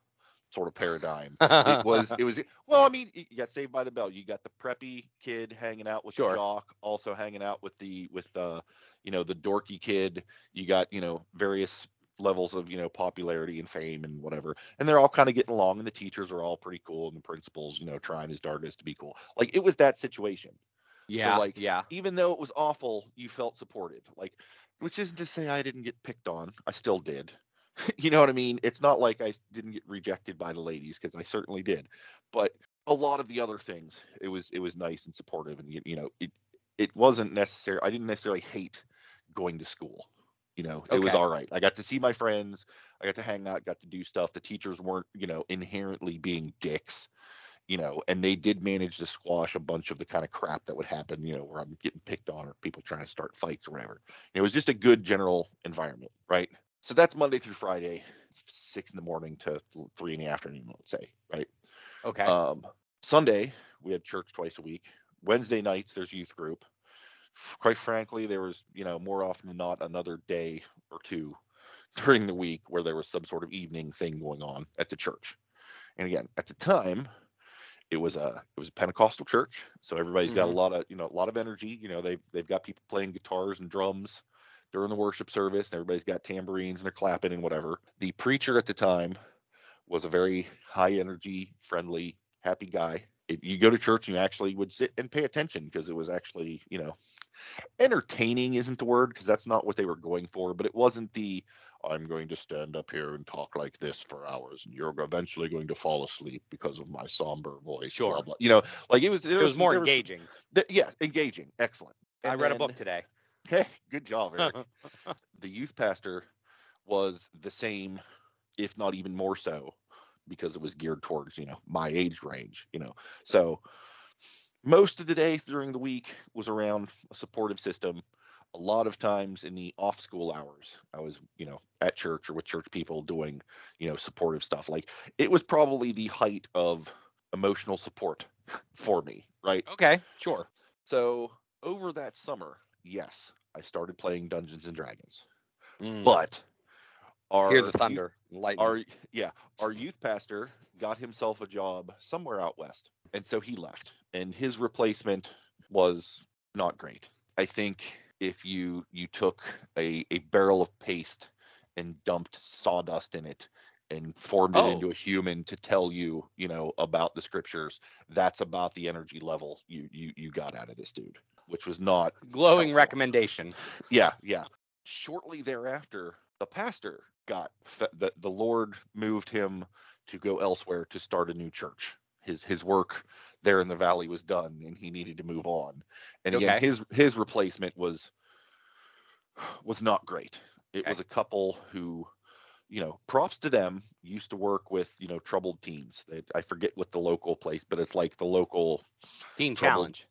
sort 0.50 0.68
of 0.68 0.74
paradigm 0.74 1.36
it 1.40 1.84
was 1.84 2.12
it 2.18 2.24
was 2.24 2.40
well 2.66 2.84
i 2.84 2.88
mean 2.88 3.10
you 3.14 3.36
got 3.36 3.50
saved 3.50 3.72
by 3.72 3.84
the 3.84 3.90
bell 3.90 4.10
you 4.10 4.24
got 4.24 4.42
the 4.42 4.50
preppy 4.62 5.06
kid 5.22 5.52
hanging 5.58 5.88
out 5.88 6.04
with 6.04 6.14
Sure. 6.14 6.30
the 6.30 6.36
jock 6.36 6.74
also 6.80 7.14
hanging 7.14 7.42
out 7.42 7.62
with 7.62 7.76
the 7.78 8.08
with 8.12 8.30
the 8.32 8.62
you 9.02 9.10
know 9.10 9.22
the 9.22 9.34
dorky 9.34 9.80
kid 9.80 10.24
you 10.52 10.66
got 10.66 10.92
you 10.92 11.00
know 11.00 11.24
various 11.34 11.88
levels 12.18 12.54
of 12.54 12.70
you 12.70 12.78
know 12.78 12.88
popularity 12.88 13.58
and 13.58 13.68
fame 13.68 14.04
and 14.04 14.22
whatever 14.22 14.54
and 14.78 14.88
they're 14.88 14.98
all 14.98 15.08
kind 15.08 15.28
of 15.28 15.34
getting 15.34 15.54
along 15.54 15.78
and 15.78 15.86
the 15.86 15.90
teachers 15.90 16.32
are 16.32 16.40
all 16.40 16.56
pretty 16.56 16.80
cool 16.86 17.08
and 17.08 17.16
the 17.16 17.22
principal's 17.22 17.78
you 17.78 17.86
know 17.86 17.98
trying 17.98 18.30
his 18.30 18.40
darndest 18.40 18.78
to 18.78 18.84
be 18.84 18.94
cool 18.94 19.14
like 19.36 19.54
it 19.54 19.62
was 19.62 19.76
that 19.76 19.98
situation 19.98 20.52
yeah, 21.08 21.36
like, 21.36 21.56
yeah. 21.56 21.82
even 21.90 22.14
though 22.14 22.32
it 22.32 22.38
was 22.38 22.50
awful, 22.56 23.06
you 23.14 23.28
felt 23.28 23.56
supported. 23.56 24.02
Like, 24.16 24.32
which 24.80 24.98
isn't 24.98 25.16
to 25.18 25.26
say 25.26 25.48
I 25.48 25.62
didn't 25.62 25.82
get 25.82 26.02
picked 26.02 26.28
on. 26.28 26.52
I 26.66 26.72
still 26.72 26.98
did. 26.98 27.32
you 27.96 28.10
know 28.10 28.20
what 28.20 28.30
I 28.30 28.32
mean? 28.32 28.60
It's 28.62 28.80
not 28.80 29.00
like 29.00 29.20
I 29.20 29.32
didn't 29.52 29.72
get 29.72 29.82
rejected 29.86 30.38
by 30.38 30.52
the 30.52 30.60
ladies 30.60 30.98
because 30.98 31.14
I 31.18 31.22
certainly 31.22 31.62
did. 31.62 31.88
But 32.32 32.52
a 32.86 32.94
lot 32.94 33.20
of 33.20 33.28
the 33.28 33.40
other 33.40 33.58
things, 33.58 34.02
it 34.20 34.28
was 34.28 34.50
it 34.52 34.60
was 34.60 34.76
nice 34.76 35.06
and 35.06 35.14
supportive, 35.14 35.58
and 35.58 35.72
you, 35.72 35.80
you 35.84 35.96
know, 35.96 36.08
it 36.20 36.30
it 36.78 36.94
wasn't 36.94 37.32
necessary. 37.32 37.78
I 37.82 37.90
didn't 37.90 38.06
necessarily 38.06 38.40
hate 38.40 38.82
going 39.34 39.58
to 39.58 39.64
school. 39.64 40.06
You 40.56 40.62
know, 40.62 40.86
it 40.90 41.00
was 41.00 41.12
all 41.12 41.28
right. 41.28 41.48
I 41.52 41.60
got 41.60 41.74
to 41.74 41.82
see 41.82 41.98
my 41.98 42.12
friends. 42.12 42.64
I 43.02 43.04
got 43.04 43.16
to 43.16 43.22
hang 43.22 43.46
out. 43.46 43.66
Got 43.66 43.80
to 43.80 43.86
do 43.86 44.02
stuff. 44.04 44.32
The 44.32 44.40
teachers 44.40 44.80
weren't, 44.80 45.04
you 45.14 45.26
know, 45.26 45.44
inherently 45.50 46.16
being 46.16 46.54
dicks 46.60 47.08
you 47.68 47.78
know, 47.78 48.02
and 48.06 48.22
they 48.22 48.36
did 48.36 48.62
manage 48.62 48.98
to 48.98 49.06
squash 49.06 49.54
a 49.54 49.60
bunch 49.60 49.90
of 49.90 49.98
the 49.98 50.04
kind 50.04 50.24
of 50.24 50.30
crap 50.30 50.64
that 50.66 50.76
would 50.76 50.86
happen, 50.86 51.26
you 51.26 51.36
know, 51.36 51.44
where 51.44 51.60
I'm 51.60 51.76
getting 51.82 52.00
picked 52.04 52.30
on 52.30 52.46
or 52.46 52.54
people 52.62 52.82
trying 52.82 53.02
to 53.02 53.10
start 53.10 53.36
fights 53.36 53.66
or 53.66 53.72
whatever. 53.72 54.00
It 54.34 54.40
was 54.40 54.52
just 54.52 54.68
a 54.68 54.74
good 54.74 55.02
general 55.02 55.50
environment, 55.64 56.12
right? 56.28 56.48
So 56.86 56.94
that's 56.94 57.16
Monday 57.16 57.38
through 57.38 57.54
Friday, 57.54 58.04
six 58.46 58.92
in 58.92 58.96
the 58.96 59.02
morning 59.02 59.36
to 59.38 59.60
three 59.96 60.14
in 60.14 60.20
the 60.20 60.28
afternoon, 60.28 60.66
let's 60.68 60.92
say, 60.92 61.10
right? 61.32 61.48
Okay. 62.04 62.32
Um, 62.32 62.64
Sunday 63.02 63.52
we 63.82 63.92
had 63.92 64.04
church 64.04 64.32
twice 64.32 64.58
a 64.58 64.62
week. 64.62 64.86
Wednesday 65.22 65.62
nights 65.62 65.94
there's 65.94 66.12
youth 66.12 66.36
group. 66.36 66.64
Quite 67.58 67.78
frankly, 67.78 68.26
there 68.26 68.42
was, 68.42 68.64
you 68.72 68.84
know, 68.84 68.98
more 69.00 69.24
often 69.24 69.48
than 69.48 69.56
not 69.56 69.82
another 69.82 70.18
day 70.28 70.62
or 70.92 71.00
two 71.02 71.36
during 71.96 72.26
the 72.28 72.34
week 72.34 72.62
where 72.68 72.84
there 72.84 72.96
was 72.96 73.08
some 73.08 73.24
sort 73.24 73.44
of 73.44 73.52
evening 73.52 73.92
thing 73.92 74.20
going 74.20 74.42
on 74.42 74.66
at 74.78 74.88
the 74.88 74.96
church. 74.96 75.36
And 75.98 76.08
again, 76.08 76.28
at 76.36 76.46
the 76.46 76.54
time, 76.54 77.08
it 77.90 77.96
was 77.96 78.16
a 78.16 78.44
it 78.56 78.60
was 78.60 78.68
a 78.68 78.72
Pentecostal 78.72 79.26
church, 79.26 79.64
so 79.82 79.96
everybody's 79.96 80.32
got 80.32 80.48
a 80.48 80.50
Mhm. 80.50 80.52
lot 80.52 80.72
of 80.72 80.84
you 80.88 80.96
know 80.96 81.06
a 81.06 81.12
lot 81.16 81.28
of 81.28 81.36
energy. 81.36 81.78
You 81.80 81.88
know 81.88 82.00
they've 82.00 82.22
they've 82.32 82.46
got 82.46 82.64
people 82.64 82.82
playing 82.88 83.12
guitars 83.12 83.60
and 83.60 83.70
drums 83.70 84.22
during 84.76 84.90
the 84.90 84.94
worship 84.94 85.30
service, 85.30 85.70
and 85.70 85.74
everybody's 85.76 86.04
got 86.04 86.22
tambourines 86.22 86.80
and 86.80 86.84
they're 86.84 86.92
clapping 86.92 87.32
and 87.32 87.42
whatever. 87.42 87.80
The 88.00 88.12
preacher 88.12 88.58
at 88.58 88.66
the 88.66 88.74
time 88.74 89.14
was 89.88 90.04
a 90.04 90.08
very 90.10 90.46
high 90.68 90.92
energy, 90.92 91.54
friendly, 91.62 92.18
happy 92.42 92.66
guy. 92.66 93.06
If 93.26 93.42
you 93.42 93.56
go 93.56 93.70
to 93.70 93.78
church, 93.78 94.06
and 94.06 94.16
you 94.16 94.20
actually 94.20 94.54
would 94.54 94.70
sit 94.70 94.92
and 94.98 95.10
pay 95.10 95.24
attention 95.24 95.64
because 95.64 95.88
it 95.88 95.96
was 95.96 96.10
actually 96.10 96.60
you 96.68 96.76
know 96.76 96.94
entertaining 97.80 98.54
isn't 98.54 98.78
the 98.78 98.84
word 98.84 99.08
because 99.08 99.24
that's 99.24 99.46
not 99.46 99.64
what 99.66 99.76
they 99.76 99.86
were 99.86 99.96
going 99.96 100.26
for, 100.26 100.52
but 100.52 100.66
it 100.66 100.74
wasn't 100.74 101.10
the 101.14 101.42
I'm 101.82 102.06
going 102.06 102.28
to 102.28 102.36
stand 102.36 102.76
up 102.76 102.90
here 102.90 103.14
and 103.14 103.26
talk 103.26 103.56
like 103.56 103.78
this 103.78 104.02
for 104.02 104.26
hours, 104.26 104.66
and 104.66 104.74
you're 104.74 104.94
eventually 104.98 105.48
going 105.48 105.68
to 105.68 105.74
fall 105.74 106.04
asleep 106.04 106.42
because 106.50 106.80
of 106.80 106.90
my 106.90 107.06
somber 107.06 107.60
voice. 107.64 107.94
Sure. 107.94 108.12
Blah, 108.12 108.22
blah. 108.22 108.34
You 108.40 108.50
know, 108.50 108.62
like 108.90 109.02
it 109.02 109.08
was. 109.08 109.24
It 109.24 109.42
was 109.42 109.56
more 109.56 109.70
there 109.70 109.80
engaging. 109.80 110.20
th- 110.54 110.66
yeah, 110.68 110.90
engaging. 111.00 111.50
Excellent. 111.58 111.96
I 112.24 112.32
And 112.32 112.40
read 112.42 112.52
a 112.52 112.56
book 112.56 112.74
today. 112.74 113.04
Hey, 113.48 113.66
good 113.90 114.04
job, 114.04 114.34
Eric. 114.36 114.54
the 115.40 115.48
youth 115.48 115.74
pastor 115.76 116.24
was 116.86 117.28
the 117.40 117.50
same, 117.50 118.00
if 118.58 118.76
not 118.78 118.94
even 118.94 119.14
more 119.14 119.36
so, 119.36 119.74
because 120.28 120.56
it 120.56 120.62
was 120.62 120.74
geared 120.74 121.02
towards 121.02 121.38
you 121.38 121.46
know 121.46 121.58
my 121.66 121.88
age 121.88 122.22
range. 122.22 122.68
You 122.72 122.80
know, 122.80 122.94
so 123.24 123.60
most 124.64 125.00
of 125.00 125.06
the 125.06 125.14
day 125.14 125.38
during 125.46 125.72
the 125.72 125.78
week 125.78 126.14
was 126.34 126.48
around 126.48 126.88
a 127.10 127.14
supportive 127.14 127.60
system. 127.60 128.02
A 128.54 128.58
lot 128.58 128.86
of 128.86 128.98
times 128.98 129.44
in 129.44 129.54
the 129.54 129.74
off 129.76 130.00
school 130.00 130.32
hours, 130.32 130.78
I 130.94 131.00
was 131.00 131.20
you 131.36 131.46
know 131.46 131.60
at 131.80 131.96
church 131.96 132.30
or 132.30 132.34
with 132.34 132.46
church 132.46 132.66
people 132.70 133.02
doing 133.02 133.42
you 133.78 133.88
know 133.88 133.96
supportive 133.96 134.42
stuff. 134.44 134.68
Like 134.68 134.90
it 135.18 135.30
was 135.30 135.42
probably 135.42 135.92
the 135.92 136.06
height 136.06 136.48
of 136.54 136.92
emotional 137.32 137.76
support 137.76 138.26
for 138.74 139.02
me, 139.02 139.26
right? 139.44 139.66
Okay, 139.72 140.00
sure. 140.18 140.48
So 140.84 141.32
over 141.62 141.92
that 141.92 142.16
summer, 142.16 142.58
yes, 142.82 143.32
I 143.56 143.62
started 143.62 143.96
playing 143.96 144.28
Dungeons 144.28 144.66
and 144.66 144.76
Dragons. 144.76 145.24
Mm. 145.82 146.04
But 146.04 146.42
our 147.30 147.50
hear 147.50 147.62
the 147.62 147.72
thunder, 147.72 148.12
and 148.30 148.40
lightning. 148.40 148.66
our 148.66 148.80
yeah, 149.12 149.30
our 149.62 149.72
youth 149.72 149.98
pastor 150.00 150.48
got 150.78 150.98
himself 150.98 151.40
a 151.40 151.46
job 151.46 151.92
somewhere 151.98 152.40
out 152.40 152.58
west, 152.58 152.90
and 153.14 153.24
so 153.24 153.40
he 153.40 153.56
left. 153.56 153.94
And 154.14 154.34
his 154.34 154.58
replacement 154.58 155.34
was 155.70 156.26
not 156.54 156.78
great. 156.78 157.08
I 157.38 157.44
think 157.44 157.94
if 158.20 158.44
you 158.44 158.84
you 158.92 159.06
took 159.08 159.42
a, 159.78 160.04
a 160.10 160.18
barrel 160.18 160.62
of 160.62 160.78
paste 160.78 161.28
and 161.76 162.02
dumped 162.04 162.36
sawdust 162.36 163.14
in 163.14 163.26
it 163.26 163.48
and 163.90 164.16
formed 164.16 164.56
it 164.56 164.60
Oh. 164.60 164.70
into 164.70 164.90
a 164.90 164.94
human 164.94 165.44
to 165.44 165.56
tell 165.56 165.92
you, 165.92 166.26
you 166.36 166.48
know, 166.48 166.72
about 166.78 167.14
the 167.14 167.22
scriptures, 167.22 167.80
that's 168.08 168.40
about 168.40 168.74
the 168.74 168.88
energy 168.88 169.20
level 169.20 169.60
you 169.68 169.88
you 169.92 170.12
you 170.16 170.30
got 170.30 170.56
out 170.56 170.70
of 170.70 170.76
this 170.76 170.92
dude, 170.92 171.18
which 171.46 171.66
was 171.66 171.80
not 171.80 172.14
Glowing 172.30 172.68
helpful. 172.68 172.74
recommendation. 172.74 173.54
yeah, 173.90 174.12
yeah. 174.22 174.44
Shortly 174.84 175.42
thereafter, 175.42 176.16
the 176.38 176.46
pastor 176.46 177.04
got 177.26 177.50
fe- 177.64 177.88
the 177.94 178.12
the 178.18 178.30
Lord 178.30 178.76
moved 178.94 179.28
him 179.28 179.64
to 180.08 180.18
go 180.18 180.38
elsewhere 180.38 180.84
to 180.86 180.98
start 181.00 181.30
a 181.30 181.34
new 181.34 181.50
church. 181.50 181.96
His 182.20 182.42
his 182.44 182.64
work 182.64 183.04
there 183.42 183.60
in 183.60 183.68
the 183.68 183.76
valley 183.76 184.08
was 184.08 184.24
done, 184.24 184.62
and 184.64 184.76
he 184.76 184.90
needed 184.90 185.18
to 185.18 185.24
move 185.24 185.46
on. 185.46 185.82
And 186.24 186.34
again, 186.34 186.52
Okay. 186.52 186.60
his 186.60 186.82
his 186.90 187.16
replacement 187.16 187.76
was 187.76 188.10
was 189.64 189.82
not 189.82 190.04
great. 190.06 190.40
It 190.72 190.80
Okay. 190.80 190.90
was 190.90 191.00
a 191.00 191.04
couple 191.04 191.58
who, 191.70 192.06
you 192.68 192.80
know, 192.80 193.00
props 193.06 193.38
to 193.40 193.50
them. 193.50 193.82
Used 194.02 194.30
to 194.30 194.36
work 194.36 194.70
with 194.70 194.94
you 194.98 195.08
know 195.08 195.18
troubled 195.18 195.60
teens. 195.62 196.04
They, 196.08 196.22
I 196.34 196.42
forget 196.42 196.72
what 196.76 196.90
the 196.92 197.00
local 197.00 197.36
place, 197.36 197.64
but 197.64 197.78
it's 197.80 197.94
like 197.94 198.16
the 198.16 198.24
local 198.24 198.82
Teen 199.36 199.54
Trouble. 199.54 199.82
challenge. 199.82 200.06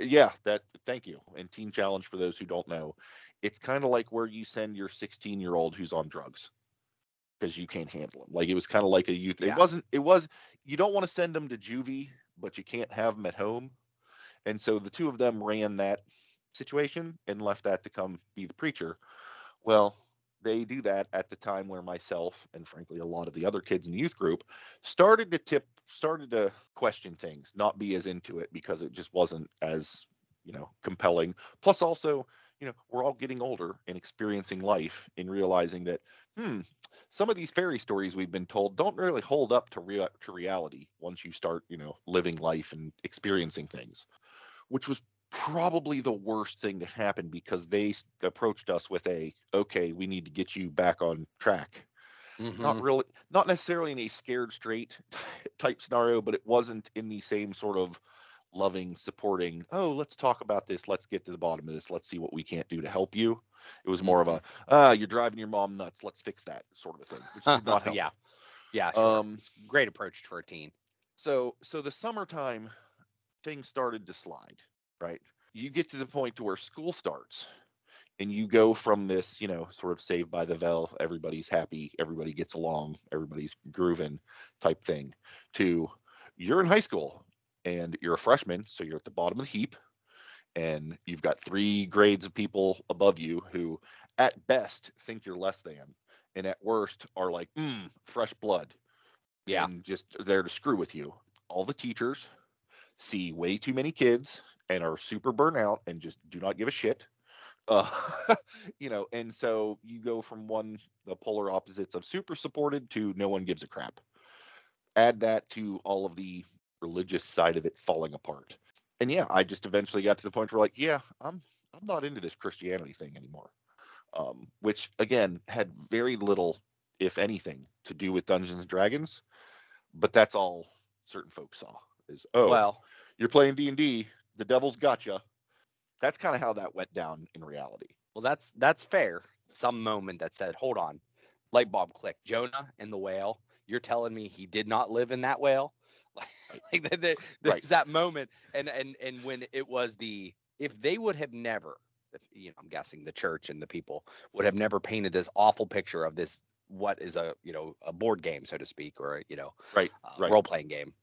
Yeah, 0.00 0.30
that. 0.44 0.62
Thank 0.84 1.06
you. 1.06 1.20
And 1.36 1.50
Teen 1.50 1.70
Challenge 1.70 2.06
for 2.06 2.16
those 2.16 2.38
who 2.38 2.44
don't 2.44 2.68
know, 2.68 2.94
it's 3.42 3.58
kind 3.58 3.84
of 3.84 3.90
like 3.90 4.12
where 4.12 4.26
you 4.26 4.44
send 4.44 4.76
your 4.76 4.88
16 4.88 5.40
year 5.40 5.54
old 5.54 5.74
who's 5.74 5.92
on 5.92 6.08
drugs 6.08 6.50
because 7.38 7.56
you 7.56 7.66
can't 7.66 7.88
handle 7.88 8.22
them. 8.22 8.30
Like 8.32 8.48
it 8.48 8.54
was 8.54 8.66
kind 8.66 8.84
of 8.84 8.90
like 8.90 9.08
a 9.08 9.14
youth. 9.14 9.40
Yeah. 9.40 9.52
It 9.52 9.58
wasn't. 9.58 9.84
It 9.92 9.98
was. 9.98 10.28
You 10.64 10.76
don't 10.76 10.92
want 10.92 11.04
to 11.04 11.12
send 11.12 11.34
them 11.34 11.48
to 11.48 11.56
juvie, 11.56 12.10
but 12.40 12.58
you 12.58 12.64
can't 12.64 12.92
have 12.92 13.16
them 13.16 13.26
at 13.26 13.34
home. 13.34 13.70
And 14.46 14.60
so 14.60 14.78
the 14.78 14.90
two 14.90 15.08
of 15.08 15.18
them 15.18 15.42
ran 15.42 15.76
that 15.76 16.00
situation 16.54 17.18
and 17.26 17.42
left 17.42 17.64
that 17.64 17.82
to 17.84 17.90
come 17.90 18.20
be 18.34 18.46
the 18.46 18.54
preacher. 18.54 18.98
Well, 19.64 19.96
they 20.42 20.64
do 20.64 20.82
that 20.82 21.08
at 21.12 21.30
the 21.30 21.36
time 21.36 21.68
where 21.68 21.82
myself 21.82 22.46
and 22.54 22.66
frankly 22.66 22.98
a 22.98 23.04
lot 23.04 23.28
of 23.28 23.34
the 23.34 23.46
other 23.46 23.60
kids 23.60 23.86
in 23.86 23.92
the 23.92 23.98
youth 23.98 24.16
group 24.16 24.44
started 24.82 25.30
to 25.30 25.38
tip 25.38 25.66
started 25.86 26.30
to 26.30 26.52
question 26.74 27.14
things 27.16 27.52
not 27.56 27.78
be 27.78 27.94
as 27.94 28.06
into 28.06 28.38
it 28.38 28.52
because 28.52 28.82
it 28.82 28.92
just 28.92 29.12
wasn't 29.14 29.48
as 29.62 30.06
you 30.44 30.52
know 30.52 30.70
compelling. 30.82 31.34
Plus 31.62 31.82
also 31.82 32.26
you 32.60 32.66
know 32.66 32.74
we're 32.90 33.04
all 33.04 33.12
getting 33.12 33.42
older 33.42 33.78
and 33.86 33.96
experiencing 33.96 34.60
life 34.60 35.08
and 35.16 35.30
realizing 35.30 35.84
that 35.84 36.00
hmm 36.36 36.60
some 37.10 37.30
of 37.30 37.36
these 37.36 37.50
fairy 37.50 37.78
stories 37.78 38.16
we've 38.16 38.30
been 38.30 38.46
told 38.46 38.76
don't 38.76 38.96
really 38.96 39.20
hold 39.20 39.52
up 39.52 39.70
to 39.70 39.80
rea- 39.80 40.08
to 40.20 40.32
reality 40.32 40.86
once 40.98 41.24
you 41.24 41.32
start 41.32 41.64
you 41.68 41.76
know 41.76 41.94
living 42.06 42.36
life 42.36 42.72
and 42.72 42.92
experiencing 43.04 43.66
things 43.66 44.06
which 44.68 44.88
was 44.88 45.02
probably 45.30 46.00
the 46.00 46.12
worst 46.12 46.60
thing 46.60 46.80
to 46.80 46.86
happen 46.86 47.28
because 47.28 47.66
they 47.66 47.94
approached 48.22 48.70
us 48.70 48.88
with 48.90 49.06
a 49.06 49.34
okay 49.54 49.92
we 49.92 50.06
need 50.06 50.24
to 50.24 50.30
get 50.30 50.56
you 50.56 50.70
back 50.70 51.02
on 51.02 51.26
track 51.38 51.86
not 52.58 52.76
Mhm. 52.76 52.82
really 52.82 53.04
not 53.30 53.46
necessarily 53.46 53.92
in 53.92 53.98
a 53.98 54.08
scared 54.08 54.52
straight 54.52 54.98
type 55.58 55.80
scenario 55.82 56.20
but 56.22 56.34
it 56.34 56.46
wasn't 56.46 56.90
in 56.94 57.08
the 57.08 57.20
same 57.20 57.52
sort 57.52 57.76
of 57.76 58.00
loving 58.54 58.96
supporting 58.96 59.64
oh 59.72 59.92
let's 59.92 60.16
talk 60.16 60.40
about 60.40 60.66
this 60.66 60.88
let's 60.88 61.06
get 61.06 61.24
to 61.24 61.32
the 61.32 61.38
bottom 61.38 61.68
of 61.68 61.74
this 61.74 61.90
let's 61.90 62.08
see 62.08 62.18
what 62.18 62.32
we 62.32 62.42
can't 62.42 62.68
do 62.68 62.80
to 62.80 62.88
help 62.88 63.14
you 63.14 63.40
it 63.84 63.90
was 63.90 64.02
more 64.02 64.20
of 64.20 64.28
a 64.28 64.40
ah 64.68 64.92
you're 64.92 65.06
driving 65.06 65.38
your 65.38 65.48
mom 65.48 65.76
nuts 65.76 66.02
let's 66.04 66.22
fix 66.22 66.44
that 66.44 66.64
sort 66.74 66.94
of 66.94 67.02
a 67.02 67.04
thing 67.04 67.22
which 67.34 67.44
did 67.44 67.66
not 67.66 67.82
help 67.84 67.96
yeah. 67.96 68.10
Yeah. 68.72 68.92
Sure. 68.92 69.18
um 69.18 69.38
great 69.66 69.88
approach 69.88 70.22
for 70.22 70.38
a 70.38 70.44
teen. 70.44 70.72
so 71.16 71.56
so 71.62 71.82
the 71.82 71.90
summertime 71.90 72.70
things 73.44 73.68
started 73.68 74.06
to 74.06 74.14
slide 74.14 74.62
right 75.00 75.20
you 75.52 75.70
get 75.70 75.90
to 75.90 75.96
the 75.96 76.06
point 76.06 76.36
to 76.36 76.44
where 76.44 76.56
school 76.56 76.92
starts 76.92 77.48
and 78.18 78.32
you 78.32 78.46
go 78.46 78.74
from 78.74 79.06
this 79.06 79.40
you 79.40 79.48
know 79.48 79.68
sort 79.70 79.92
of 79.92 80.00
saved 80.00 80.30
by 80.30 80.44
the 80.44 80.54
bell 80.56 80.94
everybody's 81.00 81.48
happy 81.48 81.92
everybody 81.98 82.32
gets 82.32 82.54
along 82.54 82.96
everybody's 83.12 83.54
grooving 83.70 84.18
type 84.60 84.82
thing 84.84 85.12
to 85.54 85.88
you're 86.36 86.60
in 86.60 86.66
high 86.66 86.80
school 86.80 87.24
and 87.64 87.96
you're 88.00 88.14
a 88.14 88.18
freshman 88.18 88.64
so 88.66 88.84
you're 88.84 88.96
at 88.96 89.04
the 89.04 89.10
bottom 89.10 89.38
of 89.40 89.46
the 89.46 89.50
heap 89.50 89.76
and 90.56 90.96
you've 91.06 91.22
got 91.22 91.40
three 91.40 91.86
grades 91.86 92.26
of 92.26 92.34
people 92.34 92.78
above 92.90 93.18
you 93.18 93.42
who 93.52 93.80
at 94.18 94.46
best 94.46 94.90
think 95.02 95.24
you're 95.24 95.36
less 95.36 95.60
than 95.60 95.94
and 96.36 96.46
at 96.46 96.58
worst 96.62 97.06
are 97.16 97.30
like 97.30 97.48
mm, 97.58 97.88
fresh 98.06 98.32
blood 98.34 98.74
Yeah. 99.46 99.66
and 99.66 99.84
just 99.84 100.06
there 100.24 100.42
to 100.42 100.48
screw 100.50 100.76
with 100.76 100.94
you. 100.94 101.14
All 101.48 101.64
the 101.64 101.74
teachers 101.74 102.28
see 102.98 103.32
way 103.32 103.56
too 103.56 103.72
many 103.74 103.92
kids 103.92 104.42
and 104.68 104.82
are 104.82 104.96
super 104.96 105.32
burnout 105.32 105.78
and 105.86 106.00
just 106.00 106.18
do 106.28 106.40
not 106.40 106.56
give 106.56 106.68
a 106.68 106.72
shit. 106.72 107.06
Uh, 107.68 107.88
you 108.78 108.90
know, 108.90 109.06
and 109.12 109.34
so 109.34 109.78
you 109.82 110.00
go 110.00 110.22
from 110.22 110.46
one 110.46 110.78
the 111.06 111.16
polar 111.16 111.50
opposites 111.50 111.94
of 111.94 112.04
super 112.04 112.36
supported 112.36 112.88
to 112.90 113.12
no 113.16 113.28
one 113.28 113.44
gives 113.44 113.62
a 113.62 113.68
crap. 113.68 114.00
Add 114.94 115.20
that 115.20 115.48
to 115.50 115.80
all 115.84 116.06
of 116.06 116.16
the 116.16 116.44
religious 116.80 117.24
side 117.24 117.56
of 117.56 117.66
it 117.66 117.78
falling 117.78 118.14
apart. 118.14 118.56
And 119.00 119.10
yeah, 119.10 119.26
I 119.28 119.44
just 119.44 119.66
eventually 119.66 120.02
got 120.02 120.18
to 120.18 120.24
the 120.24 120.30
point 120.30 120.52
where 120.52 120.60
like, 120.60 120.78
yeah, 120.78 121.00
I'm 121.20 121.42
I'm 121.74 121.86
not 121.86 122.04
into 122.04 122.20
this 122.20 122.34
Christianity 122.34 122.92
thing 122.92 123.14
anymore. 123.16 123.50
Um, 124.16 124.46
which 124.60 124.90
again 124.98 125.40
had 125.48 125.72
very 125.90 126.16
little, 126.16 126.56
if 126.98 127.18
anything, 127.18 127.66
to 127.84 127.94
do 127.94 128.12
with 128.12 128.24
Dungeons 128.24 128.60
and 128.60 128.68
Dragons 128.68 129.20
but 129.98 130.12
that's 130.12 130.34
all 130.34 130.66
certain 131.04 131.30
folks 131.30 131.60
saw 131.60 131.72
is 132.08 132.26
oh 132.34 132.50
Well, 132.50 132.82
you're 133.18 133.28
playing 133.28 133.54
d&d 133.54 134.06
the 134.36 134.44
devil's 134.44 134.76
got 134.76 135.06
you 135.06 135.18
that's 136.00 136.18
kind 136.18 136.34
of 136.34 136.40
how 136.40 136.52
that 136.54 136.74
went 136.74 136.92
down 136.94 137.26
in 137.34 137.44
reality 137.44 137.88
well, 138.14 138.22
that's 138.22 138.50
that's 138.56 138.82
fair. 138.84 139.22
Some 139.52 139.82
moment 139.82 140.20
that 140.20 140.34
said, 140.34 140.54
"Hold 140.54 140.78
on," 140.78 141.00
light 141.52 141.70
bulb 141.70 141.92
click. 141.92 142.16
Jonah 142.24 142.72
and 142.78 142.92
the 142.92 142.98
whale. 142.98 143.42
You're 143.66 143.80
telling 143.80 144.14
me 144.14 144.28
he 144.28 144.46
did 144.46 144.66
not 144.66 144.90
live 144.90 145.10
in 145.12 145.20
that 145.22 145.40
whale? 145.40 145.74
like 146.72 146.82
that, 146.84 147.00
that, 147.02 147.18
there's 147.42 147.54
Right. 147.54 147.64
that 147.68 147.88
moment, 147.88 148.30
and 148.54 148.68
and 148.68 148.96
and 149.02 149.22
when 149.22 149.46
it 149.52 149.68
was 149.68 149.96
the 149.96 150.34
if 150.58 150.80
they 150.80 150.96
would 150.96 151.16
have 151.16 151.32
never, 151.34 151.76
if, 152.12 152.22
you 152.32 152.48
know, 152.48 152.54
I'm 152.58 152.68
guessing 152.68 153.04
the 153.04 153.12
church 153.12 153.50
and 153.50 153.60
the 153.60 153.66
people 153.66 154.04
would 154.32 154.46
have 154.46 154.54
never 154.54 154.80
painted 154.80 155.12
this 155.12 155.28
awful 155.34 155.66
picture 155.66 156.04
of 156.04 156.16
this 156.16 156.40
what 156.68 157.00
is 157.02 157.16
a 157.16 157.34
you 157.42 157.52
know 157.52 157.74
a 157.82 157.92
board 157.92 158.22
game 158.22 158.44
so 158.46 158.56
to 158.56 158.66
speak 158.66 158.98
or 159.00 159.18
a, 159.18 159.22
you 159.28 159.36
know 159.36 159.52
right 159.72 159.92
uh, 160.04 160.16
Right. 160.16 160.26
role 160.26 160.42
playing 160.42 160.68
game. 160.68 160.94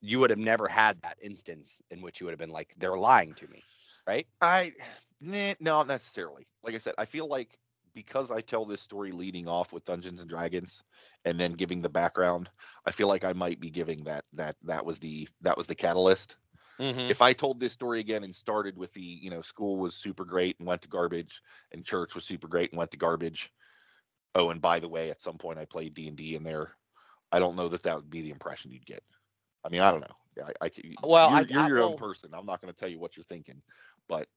You 0.00 0.20
would 0.20 0.30
have 0.30 0.38
never 0.38 0.68
had 0.68 1.00
that 1.02 1.18
instance 1.22 1.82
in 1.90 2.02
which 2.02 2.20
you 2.20 2.26
would 2.26 2.32
have 2.32 2.38
been 2.38 2.50
like, 2.50 2.74
they're 2.76 2.98
lying 2.98 3.34
to 3.34 3.48
me, 3.48 3.64
right? 4.06 4.26
i 4.40 4.72
nah, 5.20 5.54
not 5.60 5.86
necessarily 5.86 6.46
like 6.62 6.74
i 6.74 6.78
said 6.78 6.94
i 6.98 7.04
feel 7.04 7.26
like 7.26 7.58
because 7.94 8.30
i 8.30 8.40
tell 8.40 8.64
this 8.64 8.80
story 8.82 9.12
leading 9.12 9.48
off 9.48 9.72
with 9.72 9.84
dungeons 9.84 10.20
and 10.20 10.28
dragons 10.28 10.82
and 11.24 11.40
then 11.40 11.52
giving 11.52 11.80
the 11.80 11.88
background 11.88 12.50
i 12.84 12.90
feel 12.90 13.08
like 13.08 13.24
i 13.24 13.32
might 13.32 13.60
be 13.60 13.70
giving 13.70 14.04
that 14.04 14.24
that 14.32 14.56
that 14.62 14.84
was 14.84 14.98
the 14.98 15.28
that 15.40 15.56
was 15.56 15.66
the 15.66 15.74
catalyst 15.74 16.36
Mm-hmm. 16.78 17.08
if 17.08 17.22
I 17.22 17.32
told 17.32 17.60
this 17.60 17.72
story 17.72 18.00
again 18.00 18.24
and 18.24 18.34
started 18.34 18.76
with 18.78 18.92
the, 18.92 19.02
you 19.02 19.30
know, 19.30 19.42
school 19.42 19.76
was 19.78 19.94
super 19.94 20.24
great 20.24 20.56
and 20.58 20.68
went 20.68 20.82
to 20.82 20.88
garbage, 20.88 21.42
and 21.72 21.84
church 21.84 22.14
was 22.14 22.24
super 22.24 22.48
great 22.48 22.72
and 22.72 22.78
went 22.78 22.90
to 22.92 22.96
garbage. 22.96 23.52
Oh, 24.34 24.50
and 24.50 24.60
by 24.60 24.80
the 24.80 24.88
way, 24.88 25.10
at 25.10 25.22
some 25.22 25.38
point 25.38 25.58
I 25.58 25.64
played 25.64 25.94
D 25.94 26.08
and 26.08 26.16
D 26.16 26.36
in 26.36 26.42
there. 26.42 26.76
I 27.32 27.38
don't 27.38 27.56
know 27.56 27.68
that 27.68 27.82
that 27.84 27.96
would 27.96 28.10
be 28.10 28.22
the 28.22 28.30
impression 28.30 28.72
you'd 28.72 28.86
get. 28.86 29.02
I 29.66 29.68
mean, 29.68 29.80
I 29.80 29.90
don't 29.90 30.00
know. 30.00 30.44
I, 30.60 30.66
I 30.66 30.70
Well, 31.02 31.30
you're, 31.30 31.38
I- 31.38 31.46
you're 31.48 31.60
I 31.60 31.68
your 31.68 31.82
own 31.82 31.96
person. 31.96 32.30
I'm 32.32 32.46
not 32.46 32.60
going 32.60 32.72
to 32.72 32.78
tell 32.78 32.88
you 32.88 32.98
what 33.00 33.16
you're 33.16 33.24
thinking, 33.24 33.60
but 34.08 34.28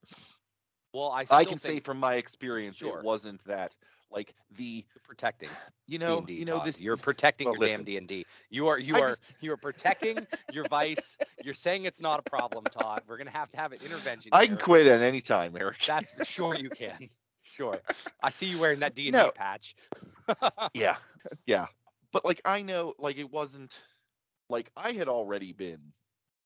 Well, 0.93 1.11
I 1.11 1.25
I 1.29 1.45
can 1.45 1.59
say 1.59 1.79
from 1.79 1.99
my 1.99 2.15
experience, 2.15 2.77
Sure. 2.77 2.99
it 2.99 3.05
wasn't 3.05 3.43
that. 3.45 3.73
Like 4.11 4.33
the, 4.57 4.63
you're 4.95 5.01
protecting 5.03 5.49
you 5.85 5.99
know, 5.99 6.21
D&D, 6.21 6.33
you 6.39 6.45
know 6.45 6.57
Todd. 6.57 6.65
this. 6.65 6.81
You're 6.81 6.97
protecting 6.97 7.45
well, 7.45 7.53
your 7.53 7.59
listen. 7.59 7.77
damn 7.81 7.85
D 7.85 7.97
and 7.97 8.07
D. 8.07 8.25
You 8.49 8.69
are 8.69 8.79
you 8.79 8.95
I 8.95 8.99
are 9.01 9.07
just- 9.09 9.21
you 9.39 9.51
are 9.51 9.57
protecting 9.57 10.25
your 10.51 10.65
vice. 10.67 11.15
You're 11.43 11.53
saying 11.53 11.83
it's 11.83 12.01
not 12.01 12.19
a 12.19 12.23
problem, 12.23 12.63
Todd. 12.65 13.03
We're 13.07 13.17
gonna 13.19 13.29
have 13.29 13.49
to 13.51 13.57
have 13.57 13.71
an 13.71 13.77
intervention. 13.85 14.31
I 14.33 14.47
can 14.47 14.57
quit 14.57 14.87
at 14.87 15.03
any 15.03 15.21
time, 15.21 15.55
Eric. 15.55 15.77
That's 15.85 16.27
sure 16.27 16.55
you 16.55 16.71
can. 16.71 16.97
Sure. 17.43 17.75
I 18.23 18.31
see 18.31 18.47
you 18.47 18.57
wearing 18.57 18.79
that 18.79 18.95
D 18.95 19.09
and 19.09 19.15
D 19.15 19.29
patch. 19.35 19.75
yeah, 20.73 20.95
yeah. 21.45 21.67
But 22.11 22.25
like 22.25 22.41
I 22.45 22.63
know, 22.63 22.95
like 22.97 23.19
it 23.19 23.31
wasn't 23.31 23.77
like 24.49 24.71
I 24.75 24.91
had 24.91 25.07
already 25.07 25.53
been 25.53 25.93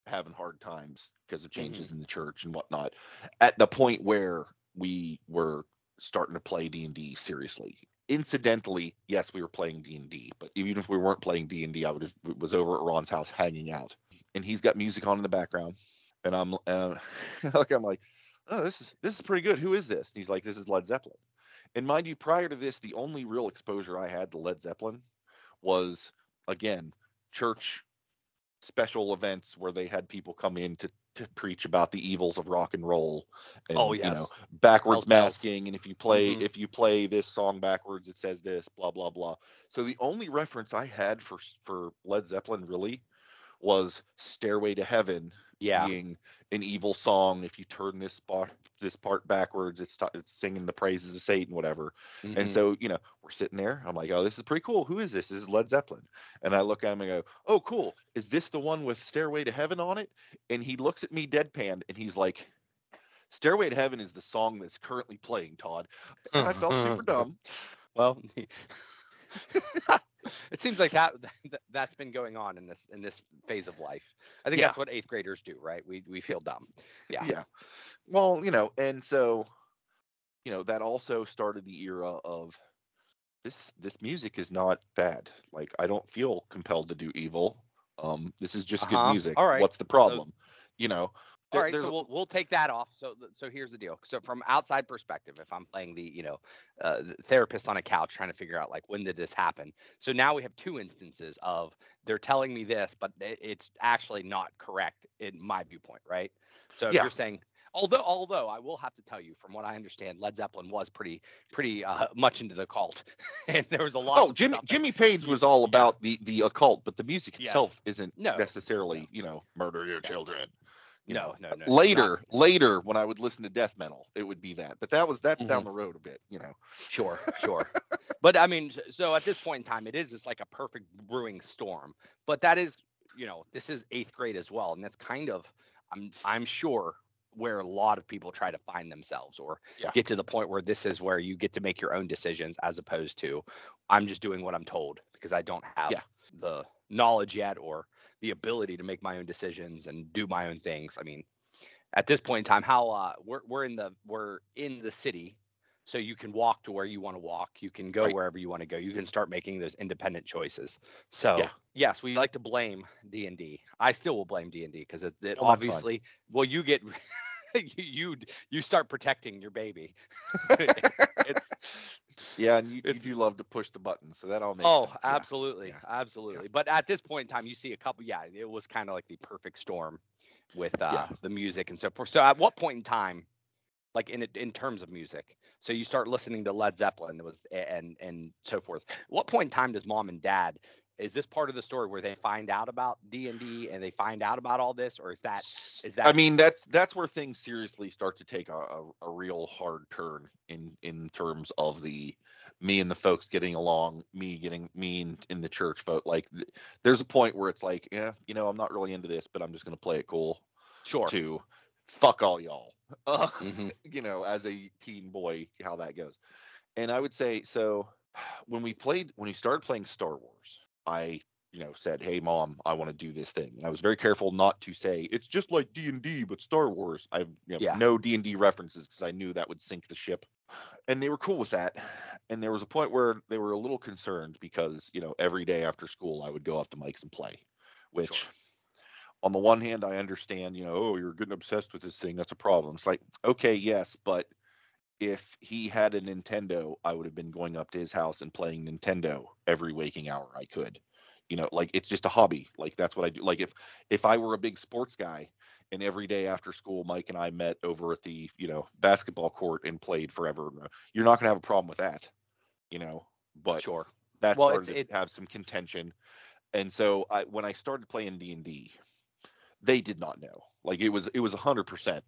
having 0.07 0.33
hard 0.33 0.59
times 0.59 1.11
because 1.27 1.45
of 1.45 1.51
changes 1.51 1.91
in 1.91 1.99
the 1.99 2.05
church 2.05 2.43
and 2.43 2.53
whatnot. 2.53 2.93
At 3.39 3.57
the 3.57 3.67
point 3.67 4.03
where 4.03 4.45
we 4.75 5.19
were 5.27 5.65
starting 5.99 6.35
to 6.35 6.39
play 6.39 6.69
D 6.69 6.85
and 6.85 6.93
D 6.93 7.15
seriously. 7.15 7.77
Incidentally, 8.09 8.95
yes, 9.07 9.33
we 9.33 9.41
were 9.41 9.47
playing 9.47 9.81
D 9.81 9.95
and 9.95 10.09
D, 10.09 10.31
but 10.39 10.49
even 10.55 10.77
if 10.77 10.89
we 10.89 10.97
weren't 10.97 11.21
playing 11.21 11.47
D 11.47 11.63
and 11.63 11.73
D, 11.73 11.85
I 11.85 11.91
would 11.91 12.03
have 12.03 12.15
was 12.37 12.53
over 12.53 12.75
at 12.75 12.83
Ron's 12.83 13.09
house 13.09 13.31
hanging 13.31 13.71
out, 13.71 13.95
and 14.35 14.43
he's 14.43 14.61
got 14.61 14.75
music 14.75 15.07
on 15.07 15.17
in 15.17 15.23
the 15.23 15.29
background, 15.29 15.75
and 16.25 16.35
I'm 16.35 16.55
uh, 16.67 16.95
like 17.53 17.71
I'm 17.71 17.83
like, 17.83 18.01
oh, 18.49 18.63
this 18.63 18.81
is 18.81 18.93
this 19.01 19.15
is 19.15 19.21
pretty 19.21 19.41
good. 19.41 19.57
Who 19.57 19.73
is 19.73 19.87
this? 19.87 20.11
And 20.11 20.19
he's 20.19 20.29
like, 20.29 20.43
this 20.43 20.57
is 20.57 20.67
Led 20.67 20.85
Zeppelin. 20.85 21.17
And 21.75 21.87
mind 21.87 22.05
you, 22.05 22.15
prior 22.15 22.49
to 22.49 22.55
this, 22.55 22.79
the 22.79 22.93
only 22.93 23.23
real 23.25 23.47
exposure 23.47 23.97
I 23.97 24.07
had 24.07 24.31
to 24.31 24.37
Led 24.37 24.61
Zeppelin 24.61 25.01
was 25.61 26.11
again 26.47 26.91
church 27.31 27.83
special 28.63 29.13
events 29.13 29.57
where 29.57 29.71
they 29.71 29.87
had 29.87 30.09
people 30.09 30.33
come 30.33 30.57
in 30.57 30.75
to 30.77 30.91
to 31.15 31.27
preach 31.35 31.65
about 31.65 31.91
the 31.91 32.09
evils 32.11 32.39
of 32.39 32.47
rock 32.47 32.73
and 32.73 32.87
roll 32.87 33.27
and 33.69 33.83
Oh, 33.83 33.93
you 33.93 34.09
know 34.09 34.27
backwards 34.51 35.07
masking. 35.07 35.67
And 35.67 35.75
if 35.75 35.85
you 35.85 35.95
play 35.95 36.31
Mhm. 36.31 36.33
if 36.33 36.57
you 36.57 36.67
play 36.67 37.07
this 37.07 37.27
song 37.27 37.59
backwards 37.59 38.09
it 38.09 38.17
says 38.17 38.41
this 38.41 38.67
blah 38.69 38.91
blah 38.91 39.11
blah. 39.11 39.35
So 39.69 39.83
the 39.83 39.97
only 39.99 40.29
reference 40.29 40.73
i 40.73 40.85
had 40.85 41.21
for 41.21 41.37
for 41.65 41.91
led 42.03 42.25
zeppelin 42.27 42.65
really 42.65 43.03
was 43.61 44.03
stairway 44.17 44.75
to 44.75 44.83
heaven 44.83 45.31
Yeah. 45.63 45.87
being 45.87 46.17
an 46.51 46.61
evil 46.61 46.93
song 46.93 47.43
if 47.43 47.57
you 47.57 47.65
turn 47.65 47.97
this 47.97 48.19
part 48.19 48.51
this 48.79 48.95
part 48.95 49.27
backwards 49.27 49.81
it's 49.81 49.97
ta- 49.97 50.09
it's 50.13 50.31
singing 50.31 50.65
the 50.67 50.73
praises 50.73 51.15
of 51.15 51.21
satan 51.21 51.55
whatever 51.55 51.93
Mhm. 52.23 52.37
and 52.37 52.49
so, 52.51 52.75
you 52.79 52.89
know, 52.89 52.97
we're 53.23 53.31
sitting 53.31 53.57
there. 53.57 53.81
I'm 53.85 53.95
like, 53.95 54.11
oh, 54.11 54.23
this 54.23 54.37
is 54.37 54.43
pretty 54.43 54.61
cool. 54.61 54.83
Who 54.85 54.99
is 54.99 55.11
this? 55.11 55.29
This 55.29 55.39
is 55.39 55.49
Led 55.49 55.69
Zeppelin. 55.69 56.05
And 56.41 56.53
I 56.55 56.61
look 56.61 56.83
at 56.83 56.91
him 56.91 57.01
and 57.01 57.09
go, 57.09 57.23
oh, 57.47 57.59
cool. 57.61 57.95
Is 58.15 58.27
this 58.29 58.49
the 58.49 58.59
one 58.59 58.83
with 58.83 59.01
Stairway 59.03 59.45
to 59.45 59.51
Heaven 59.51 59.79
on 59.79 59.97
it? 59.97 60.09
And 60.49 60.61
he 60.63 60.75
looks 60.77 61.03
at 61.05 61.11
me 61.11 61.25
deadpan 61.25 61.81
and 61.87 61.97
he's 61.97 62.17
like, 62.17 62.45
Stairway 63.29 63.69
to 63.69 63.75
Heaven 63.75 63.99
is 64.01 64.11
the 64.11 64.21
song 64.21 64.59
that's 64.59 64.77
currently 64.77 65.17
playing, 65.17 65.55
Todd. 65.57 65.87
And 66.33 66.47
I 66.47 66.53
felt 66.53 66.73
super 66.83 67.01
dumb. 67.03 67.37
Well, 67.95 68.21
it 70.51 70.61
seems 70.61 70.79
like 70.79 70.91
that, 70.93 71.13
that 71.51 71.61
that's 71.71 71.95
been 71.95 72.11
going 72.11 72.37
on 72.37 72.57
in 72.57 72.65
this 72.65 72.87
in 72.91 73.01
this 73.01 73.21
phase 73.47 73.67
of 73.67 73.79
life. 73.79 74.15
I 74.45 74.49
think 74.49 74.59
Yeah. 74.59 74.67
that's 74.67 74.77
what 74.77 74.89
eighth 74.89 75.07
graders 75.07 75.41
do, 75.41 75.57
right? 75.61 75.83
We 75.85 76.03
we 76.07 76.21
feel 76.21 76.39
dumb. 76.39 76.67
Yeah. 77.09 77.25
Yeah. 77.25 77.43
Well, 78.07 78.41
you 78.43 78.51
know, 78.51 78.71
and 78.77 79.03
so, 79.03 79.47
you 80.45 80.51
know, 80.51 80.63
that 80.63 80.81
also 80.81 81.25
started 81.25 81.65
the 81.65 81.81
era 81.83 82.11
of 82.23 82.59
this 83.43 83.71
this 83.79 84.01
music 84.01 84.39
is 84.39 84.51
not 84.51 84.81
bad. 84.95 85.29
Like 85.51 85.73
I 85.79 85.87
don't 85.87 86.09
feel 86.11 86.45
compelled 86.49 86.89
to 86.89 86.95
do 86.95 87.11
evil. 87.15 87.57
Um, 87.99 88.33
this 88.39 88.55
is 88.55 88.65
just 88.65 88.83
Uh-huh. 88.83 88.89
good 88.89 89.03
music. 89.03 89.37
All 89.37 89.47
right. 89.47 89.61
What's 89.61 89.77
the 89.77 89.85
problem? 89.85 90.33
you 90.77 90.87
know, 90.87 91.11
All 91.53 91.61
right, 91.61 91.77
so 91.77 91.87
we'll 91.87 92.07
we'll 92.09 92.25
take 92.25 92.49
that 92.49 92.71
off. 92.71 92.89
So 92.95 93.13
so 93.35 93.47
here's 93.47 93.71
the 93.71 93.77
deal. 93.77 93.99
So 94.03 94.19
from 94.19 94.41
outside 94.47 94.87
perspective, 94.87 95.35
if 95.39 95.53
I'm 95.53 95.67
playing 95.67 95.93
the 95.93 96.01
you 96.01 96.23
know 96.23 96.37
uh, 96.81 97.03
the 97.03 97.13
therapist 97.21 97.69
on 97.69 97.77
a 97.77 97.81
couch 97.81 98.15
trying 98.15 98.29
to 98.29 98.35
figure 98.35 98.59
out 98.59 98.71
like 98.71 98.89
when 98.89 99.03
did 99.03 99.15
this 99.15 99.33
happen? 99.33 99.71
So 99.99 100.11
now 100.11 100.33
we 100.33 100.41
have 100.41 100.55
two 100.55 100.79
instances 100.79 101.37
of 101.43 101.75
they're 102.05 102.17
telling 102.17 102.55
me 102.55 102.63
this, 102.63 102.95
but 102.99 103.11
it's 103.19 103.69
actually 103.81 104.23
not 104.23 104.49
correct 104.57 105.05
in 105.19 105.37
my 105.39 105.63
viewpoint, 105.63 106.01
right? 106.09 106.31
So 106.73 106.89
if 106.89 106.99
Yeah. 106.99 107.03
you're 107.03 107.11
saying 107.11 107.39
although 107.75 108.01
although 108.01 108.49
I 108.49 108.57
will 108.57 108.77
have 108.77 108.95
to 108.95 109.03
tell 109.03 109.21
you 109.21 109.35
from 109.37 109.53
what 109.53 109.63
I 109.63 109.75
understand, 109.75 110.19
Led 110.19 110.35
Zeppelin 110.35 110.71
was 110.71 110.89
pretty 110.89 111.21
pretty 111.51 111.85
uh, 111.85 112.07
much 112.15 112.41
into 112.41 112.55
the 112.55 112.65
cult, 112.65 113.03
and 113.47 113.63
there 113.69 113.83
was 113.83 113.93
a 113.93 113.99
lot. 113.99 114.25
Oh, 114.25 114.31
of 114.31 114.35
Jimmy 114.35 114.59
Jimmy 114.63 114.91
Page 114.91 115.25
was 115.25 115.41
all 115.43 115.63
about 115.63 115.99
the 116.01 116.17
the 116.21 116.41
occult, 116.41 116.83
but 116.83 116.97
the 116.97 117.03
music 117.03 117.37
Yes. 117.37 117.39
itself 117.39 117.81
isn't 117.85 118.13
No. 118.15 118.37
necessarily, 118.37 119.07
you 119.11 119.23
know, 119.23 119.43
murder 119.55 119.85
your 119.85 120.01
children. 120.01 120.49
You 121.05 121.15
No, 121.17 121.33
know, 121.33 121.35
no, 121.39 121.53
no, 121.55 121.75
it's 121.75 121.91
not. 121.91 122.11
later, 122.11 122.23
later 122.31 122.79
when 122.81 122.97
I 122.97 123.03
would 123.05 123.19
listen 123.19 123.43
to 123.43 123.49
death 123.49 123.77
metal, 123.77 124.07
it 124.15 124.23
would 124.23 124.41
be 124.41 124.53
that. 124.55 124.77
But 124.79 124.91
that 124.91 125.07
was 125.07 125.19
that's 125.19 125.43
Mm-hmm. 125.43 125.45
down 125.45 125.65
the 125.65 125.71
road 125.71 125.95
a 125.95 125.99
bit, 125.99 126.21
you 126.29 126.39
know. 126.39 126.53
Sure, 126.87 127.19
sure. 127.33 127.71
but 128.21 128.37
I 128.37 128.47
mean, 128.47 128.71
so 128.91 129.15
at 129.15 129.25
this 129.25 129.39
point 129.39 129.59
in 129.59 129.63
time, 129.71 129.87
it 129.87 129.95
is 129.95 130.11
just 130.11 130.25
like 130.25 130.39
a 130.39 130.45
perfect 130.45 130.91
brewing 130.91 131.41
storm. 131.41 131.93
But 132.25 132.41
that 132.41 132.57
is, 132.57 132.77
you 133.13 133.25
know, 133.25 133.43
this 133.51 133.69
is 133.69 133.85
eighth 133.91 134.13
grade 134.13 134.35
as 134.35 134.51
well, 134.51 134.73
and 134.73 134.83
that's 134.83 134.95
kind 134.95 135.29
of, 135.29 135.51
I'm, 135.91 136.13
I'm 136.23 136.45
sure, 136.45 136.95
where 137.31 137.59
a 137.59 137.67
lot 137.67 137.97
of 137.97 138.07
people 138.07 138.31
try 138.31 138.51
to 138.51 138.59
find 138.59 138.91
themselves 138.91 139.39
or 139.39 139.59
Yeah. 139.77 139.91
get 139.91 140.07
to 140.07 140.15
the 140.15 140.23
point 140.23 140.49
where 140.49 140.61
this 140.61 140.85
is 140.85 141.01
where 141.01 141.17
you 141.17 141.35
get 141.35 141.53
to 141.53 141.61
make 141.61 141.81
your 141.81 141.95
own 141.95 142.07
decisions 142.07 142.55
as 142.61 142.77
opposed 142.77 143.17
to, 143.19 143.41
I'm 143.89 144.05
just 144.07 144.21
doing 144.21 144.43
what 144.43 144.53
I'm 144.55 144.65
told 144.65 144.99
because 145.13 145.33
I 145.33 145.41
don't 145.41 145.65
have 145.75 145.95
Yeah. 145.95 146.03
the 146.31 146.63
knowledge 146.89 147.35
yet 147.35 147.57
or 147.57 147.87
the 148.23 148.31
ability 148.31 148.77
to 148.77 148.83
make 148.83 149.03
my 149.03 149.17
own 149.19 149.27
decisions 149.27 149.87
and 149.87 150.13
do 150.13 150.27
my 150.27 150.47
own 150.47 150.59
things. 150.59 150.97
I 150.99 151.03
mean, 151.03 151.25
at 151.93 152.07
this 152.07 152.21
point 152.21 152.39
in 152.39 152.43
time, 152.45 152.63
how 152.63 152.89
uh, 152.89 153.13
we're 153.23 153.41
we're 153.47 153.65
in 153.65 153.75
the 153.75 153.91
we're 154.05 154.39
in 154.55 154.79
the 154.81 154.91
city, 154.91 155.37
so 155.85 155.97
you 155.97 156.15
can 156.15 156.31
walk 156.31 156.63
to 156.63 156.71
where 156.71 156.85
you 156.85 157.01
want 157.01 157.15
to 157.15 157.19
walk. 157.19 157.51
You 157.61 157.69
can 157.69 157.91
go 157.91 158.07
Right. 158.07 158.09
wherever 158.09 158.37
you 158.37 158.49
want 158.49 158.61
to 158.61 158.65
go. 158.67 158.77
You 158.77 158.93
can 158.93 159.05
start 159.05 159.29
making 159.29 159.59
those 159.59 159.75
independent 159.75 160.25
choices. 160.25 160.79
So 161.11 161.39
Yeah. 161.39 161.49
yes, 161.73 162.01
we 162.01 162.15
like 162.15 162.33
to 162.33 162.39
blame 162.39 162.87
D 163.09 163.27
and 163.27 163.37
D. 163.37 163.61
I 163.79 163.91
still 163.91 164.15
will 164.15 164.25
blame 164.25 164.49
D 164.49 164.63
and 164.63 164.73
D 164.73 164.79
because 164.79 165.03
it, 165.03 165.15
it 165.21 165.37
fine. 165.61 165.83
obviously. 165.83 166.03
Well, 166.31 166.45
you 166.45 166.63
get. 166.63 166.81
you, 167.55 167.63
you 167.77 168.15
you 168.49 168.61
start 168.61 168.89
protecting 168.89 169.41
your 169.41 169.51
baby. 169.51 169.93
it's 171.25 171.51
Yeah, 172.37 172.57
and 172.57 172.71
you, 172.71 172.81
you 172.85 172.99
do 172.99 173.15
love 173.15 173.37
to 173.37 173.43
push 173.43 173.69
the 173.71 173.79
button, 173.79 174.13
so 174.13 174.27
that 174.27 174.41
all 174.41 174.55
makes 174.55 174.69
oh 174.69 174.81
sense. 174.81 174.93
yeah. 175.09 175.23
absolutely 175.23 175.69
yeah, 175.69 175.79
absolutely 175.87 176.47
but 176.47 176.67
at 176.67 176.87
this 176.87 177.01
point 177.01 177.29
in 177.29 177.35
time 177.35 177.45
you 177.45 177.55
see 177.55 177.73
a 177.73 177.77
couple 177.77 178.03
yeah 178.03 178.21
it 178.33 178.49
was 178.49 178.67
kind 178.67 178.89
of 178.89 178.95
like 178.95 179.07
the 179.07 179.17
perfect 179.17 179.59
storm 179.59 179.99
with 180.53 180.79
uh 180.81 181.05
Yeah. 181.07 181.07
the 181.21 181.29
music 181.29 181.69
and 181.69 181.79
so 181.79 181.89
forth 181.89 182.09
so 182.09 182.21
at 182.21 182.37
what 182.37 182.55
point 182.55 182.77
in 182.77 182.83
time 182.83 183.25
like 183.95 184.09
in 184.09 184.23
in 184.35 184.51
terms 184.51 184.81
of 184.83 184.89
music 184.89 185.37
so 185.59 185.73
you 185.73 185.83
start 185.83 186.07
listening 186.07 186.43
to 186.45 186.53
led 186.53 186.77
zeppelin 186.77 187.19
it 187.19 187.25
was 187.25 187.41
and 187.51 187.97
and 188.01 188.31
so 188.43 188.59
forth 188.61 188.85
what 189.09 189.27
point 189.27 189.45
in 189.45 189.49
time 189.49 189.71
does 189.73 189.85
mom 189.85 190.09
and 190.09 190.21
dad 190.21 190.57
is 190.97 191.13
this 191.13 191.25
part 191.25 191.49
of 191.49 191.55
the 191.55 191.61
story 191.61 191.87
where 191.87 192.01
they 192.01 192.15
find 192.15 192.49
out 192.49 192.69
about 192.69 192.97
d&d 193.09 193.69
and 193.71 193.83
they 193.83 193.91
find 193.91 194.23
out 194.23 194.37
about 194.37 194.59
all 194.59 194.73
this 194.73 194.99
or 194.99 195.11
is 195.11 195.21
that 195.21 195.45
is 195.83 195.95
that 195.95 196.05
I 196.05 196.13
mean, 196.13 196.35
that's 196.35 196.65
that's 196.65 196.95
where 196.95 197.07
things 197.07 197.37
seriously 197.37 197.89
start 197.89 198.17
to 198.17 198.25
take 198.25 198.49
a, 198.49 198.57
a, 198.57 198.91
a 199.03 199.09
real 199.09 199.47
hard 199.47 199.85
turn 199.89 200.29
in 200.49 200.77
in 200.81 201.09
terms 201.09 201.51
of 201.57 201.81
the 201.81 202.15
me 202.59 202.79
and 202.79 202.89
the 202.91 202.95
folks 202.95 203.27
getting 203.27 203.55
along, 203.55 204.03
me 204.13 204.37
getting 204.37 204.69
me 204.75 205.01
in, 205.01 205.17
in 205.29 205.41
the 205.41 205.49
church 205.49 205.83
vote. 205.83 206.03
Like, 206.05 206.29
th- 206.29 206.47
there's 206.83 207.01
a 207.01 207.05
point 207.05 207.35
where 207.35 207.49
it's 207.49 207.63
like, 207.63 207.87
yeah, 207.91 208.13
you 208.27 208.33
know, 208.33 208.47
I'm 208.47 208.57
not 208.57 208.73
really 208.73 208.93
into 208.93 209.07
this, 209.07 209.27
but 209.27 209.41
I'm 209.41 209.53
just 209.53 209.65
gonna 209.65 209.77
play 209.77 209.99
it 209.99 210.07
cool. 210.07 210.39
sure 210.83 211.07
To 211.07 211.41
fuck 211.87 212.21
all 212.21 212.39
y'all. 212.39 212.73
Uh, 213.07 213.27
Mhm. 213.39 213.71
you 213.83 214.01
know, 214.01 214.23
as 214.23 214.45
a 214.45 214.69
teen 214.81 215.09
boy, 215.09 215.47
how 215.63 215.77
that 215.77 215.95
goes. 215.95 216.17
And 216.77 216.91
I 216.91 216.99
would 216.99 217.13
say 217.13 217.43
so 217.43 217.87
when 218.47 218.61
we 218.61 218.73
played 218.73 219.11
when 219.15 219.27
we 219.27 219.33
started 219.33 219.61
playing 219.65 219.85
Star 219.85 220.17
Wars, 220.17 220.65
I 220.85 221.21
you 221.51 221.59
know 221.59 221.73
said, 221.73 222.01
"Hey 222.01 222.19
mom, 222.19 222.59
I 222.65 222.73
want 222.73 222.89
to 222.89 222.95
do 222.95 223.11
this 223.13 223.31
thing." 223.31 223.55
And 223.57 223.65
I 223.65 223.69
was 223.69 223.81
very 223.81 223.97
careful 223.97 224.31
not 224.31 224.61
to 224.61 224.73
say 224.73 225.03
it's 225.11 225.27
just 225.27 225.51
like 225.51 225.73
D&D 225.73 226.23
but 226.23 226.41
Star 226.41 226.69
Wars. 226.69 227.07
I 227.11 227.19
you 227.19 227.27
know, 227.47 227.59
Yeah. 227.59 227.71
no 227.71 227.97
D&D 227.97 228.35
references 228.35 228.87
because 228.87 229.01
I 229.03 229.11
knew 229.11 229.33
that 229.33 229.49
would 229.49 229.61
sink 229.61 229.87
the 229.87 229.95
ship. 229.95 230.25
And 230.87 231.01
they 231.01 231.09
were 231.09 231.17
cool 231.17 231.39
with 231.39 231.51
that. 231.51 231.77
And 232.29 232.41
there 232.41 232.51
was 232.51 232.61
a 232.61 232.67
point 232.67 232.91
where 232.91 233.21
they 233.29 233.37
were 233.37 233.51
a 233.51 233.57
little 233.57 233.77
concerned 233.77 234.37
because, 234.41 234.89
you 234.93 235.01
know, 235.01 235.13
every 235.19 235.45
day 235.45 235.63
after 235.65 235.87
school 235.87 236.23
I 236.23 236.29
would 236.29 236.43
go 236.43 236.57
up 236.57 236.69
to 236.71 236.77
Mike's 236.77 237.03
and 237.03 237.11
play, 237.11 237.35
which 237.91 238.27
Sure. 238.27 238.33
on 239.23 239.31
the 239.31 239.39
one 239.39 239.61
hand, 239.61 239.83
I 239.83 239.97
understand, 239.97 240.57
you 240.57 240.65
know, 240.65 240.75
oh, 240.75 240.97
you're 240.97 241.13
getting 241.13 241.33
obsessed 241.33 241.73
with 241.73 241.81
this 241.81 241.97
thing. 241.97 242.15
That's 242.15 242.31
a 242.31 242.35
problem. 242.37 242.75
It's 242.75 242.87
like, 242.87 243.01
okay, 243.23 243.53
yes, 243.55 243.95
but 244.03 244.27
if 245.07 245.37
he 245.41 245.67
had 245.67 245.95
a 245.95 246.01
Nintendo, 246.01 246.75
I 246.83 246.93
would 246.93 247.05
have 247.05 247.15
been 247.15 247.31
going 247.31 247.57
up 247.57 247.71
to 247.71 247.79
his 247.79 247.91
house 247.91 248.21
and 248.21 248.33
playing 248.33 248.65
Nintendo 248.65 249.25
every 249.47 249.73
waking 249.73 250.09
hour 250.09 250.29
I 250.35 250.45
could. 250.45 250.79
You 251.29 251.37
know, 251.37 251.49
like 251.51 251.71
it's 251.73 251.89
just 251.89 252.05
a 252.05 252.09
hobby. 252.09 252.47
Like 252.57 252.75
that's 252.75 252.95
what 252.95 253.05
I 253.05 253.09
do. 253.09 253.23
Like 253.23 253.39
if 253.41 253.53
if 253.89 254.05
I 254.05 254.17
were 254.17 254.33
a 254.33 254.37
big 254.39 254.57
sports 254.59 254.95
guy 254.95 255.29
and 255.71 255.81
every 255.81 256.07
day 256.07 256.27
after 256.27 256.51
school 256.51 256.83
Mike 256.83 257.09
and 257.09 257.17
I 257.17 257.31
met 257.31 257.57
over 257.63 257.91
at 257.93 258.03
the, 258.03 258.29
you 258.37 258.47
know, 258.47 258.67
basketball 258.79 259.29
court 259.29 259.61
and 259.65 259.81
played 259.81 260.11
forever, 260.11 260.49
you're 260.93 261.05
not 261.05 261.19
going 261.19 261.25
to 261.25 261.29
have 261.29 261.37
a 261.37 261.41
problem 261.41 261.67
with 261.69 261.79
that. 261.79 262.09
You 262.69 262.79
know, 262.79 263.07
but 263.35 263.61
sure 263.61 263.87
That's 264.21 264.37
Well, 264.37 264.49
it's- 264.59 264.85
to 264.87 264.93
have 264.93 265.09
some 265.09 265.27
contention 265.27 265.93
and 266.53 266.71
so 266.71 267.05
I, 267.09 267.23
when 267.23 267.45
i 267.45 267.53
started 267.53 267.87
playing 267.89 268.19
d&d 268.19 268.71
they 269.61 269.81
did 269.81 269.99
not 269.99 270.21
know 270.21 270.43
like 270.63 270.81
it 270.81 270.89
was 270.89 271.07
it 271.09 271.19
was 271.19 271.33
100% 271.33 272.03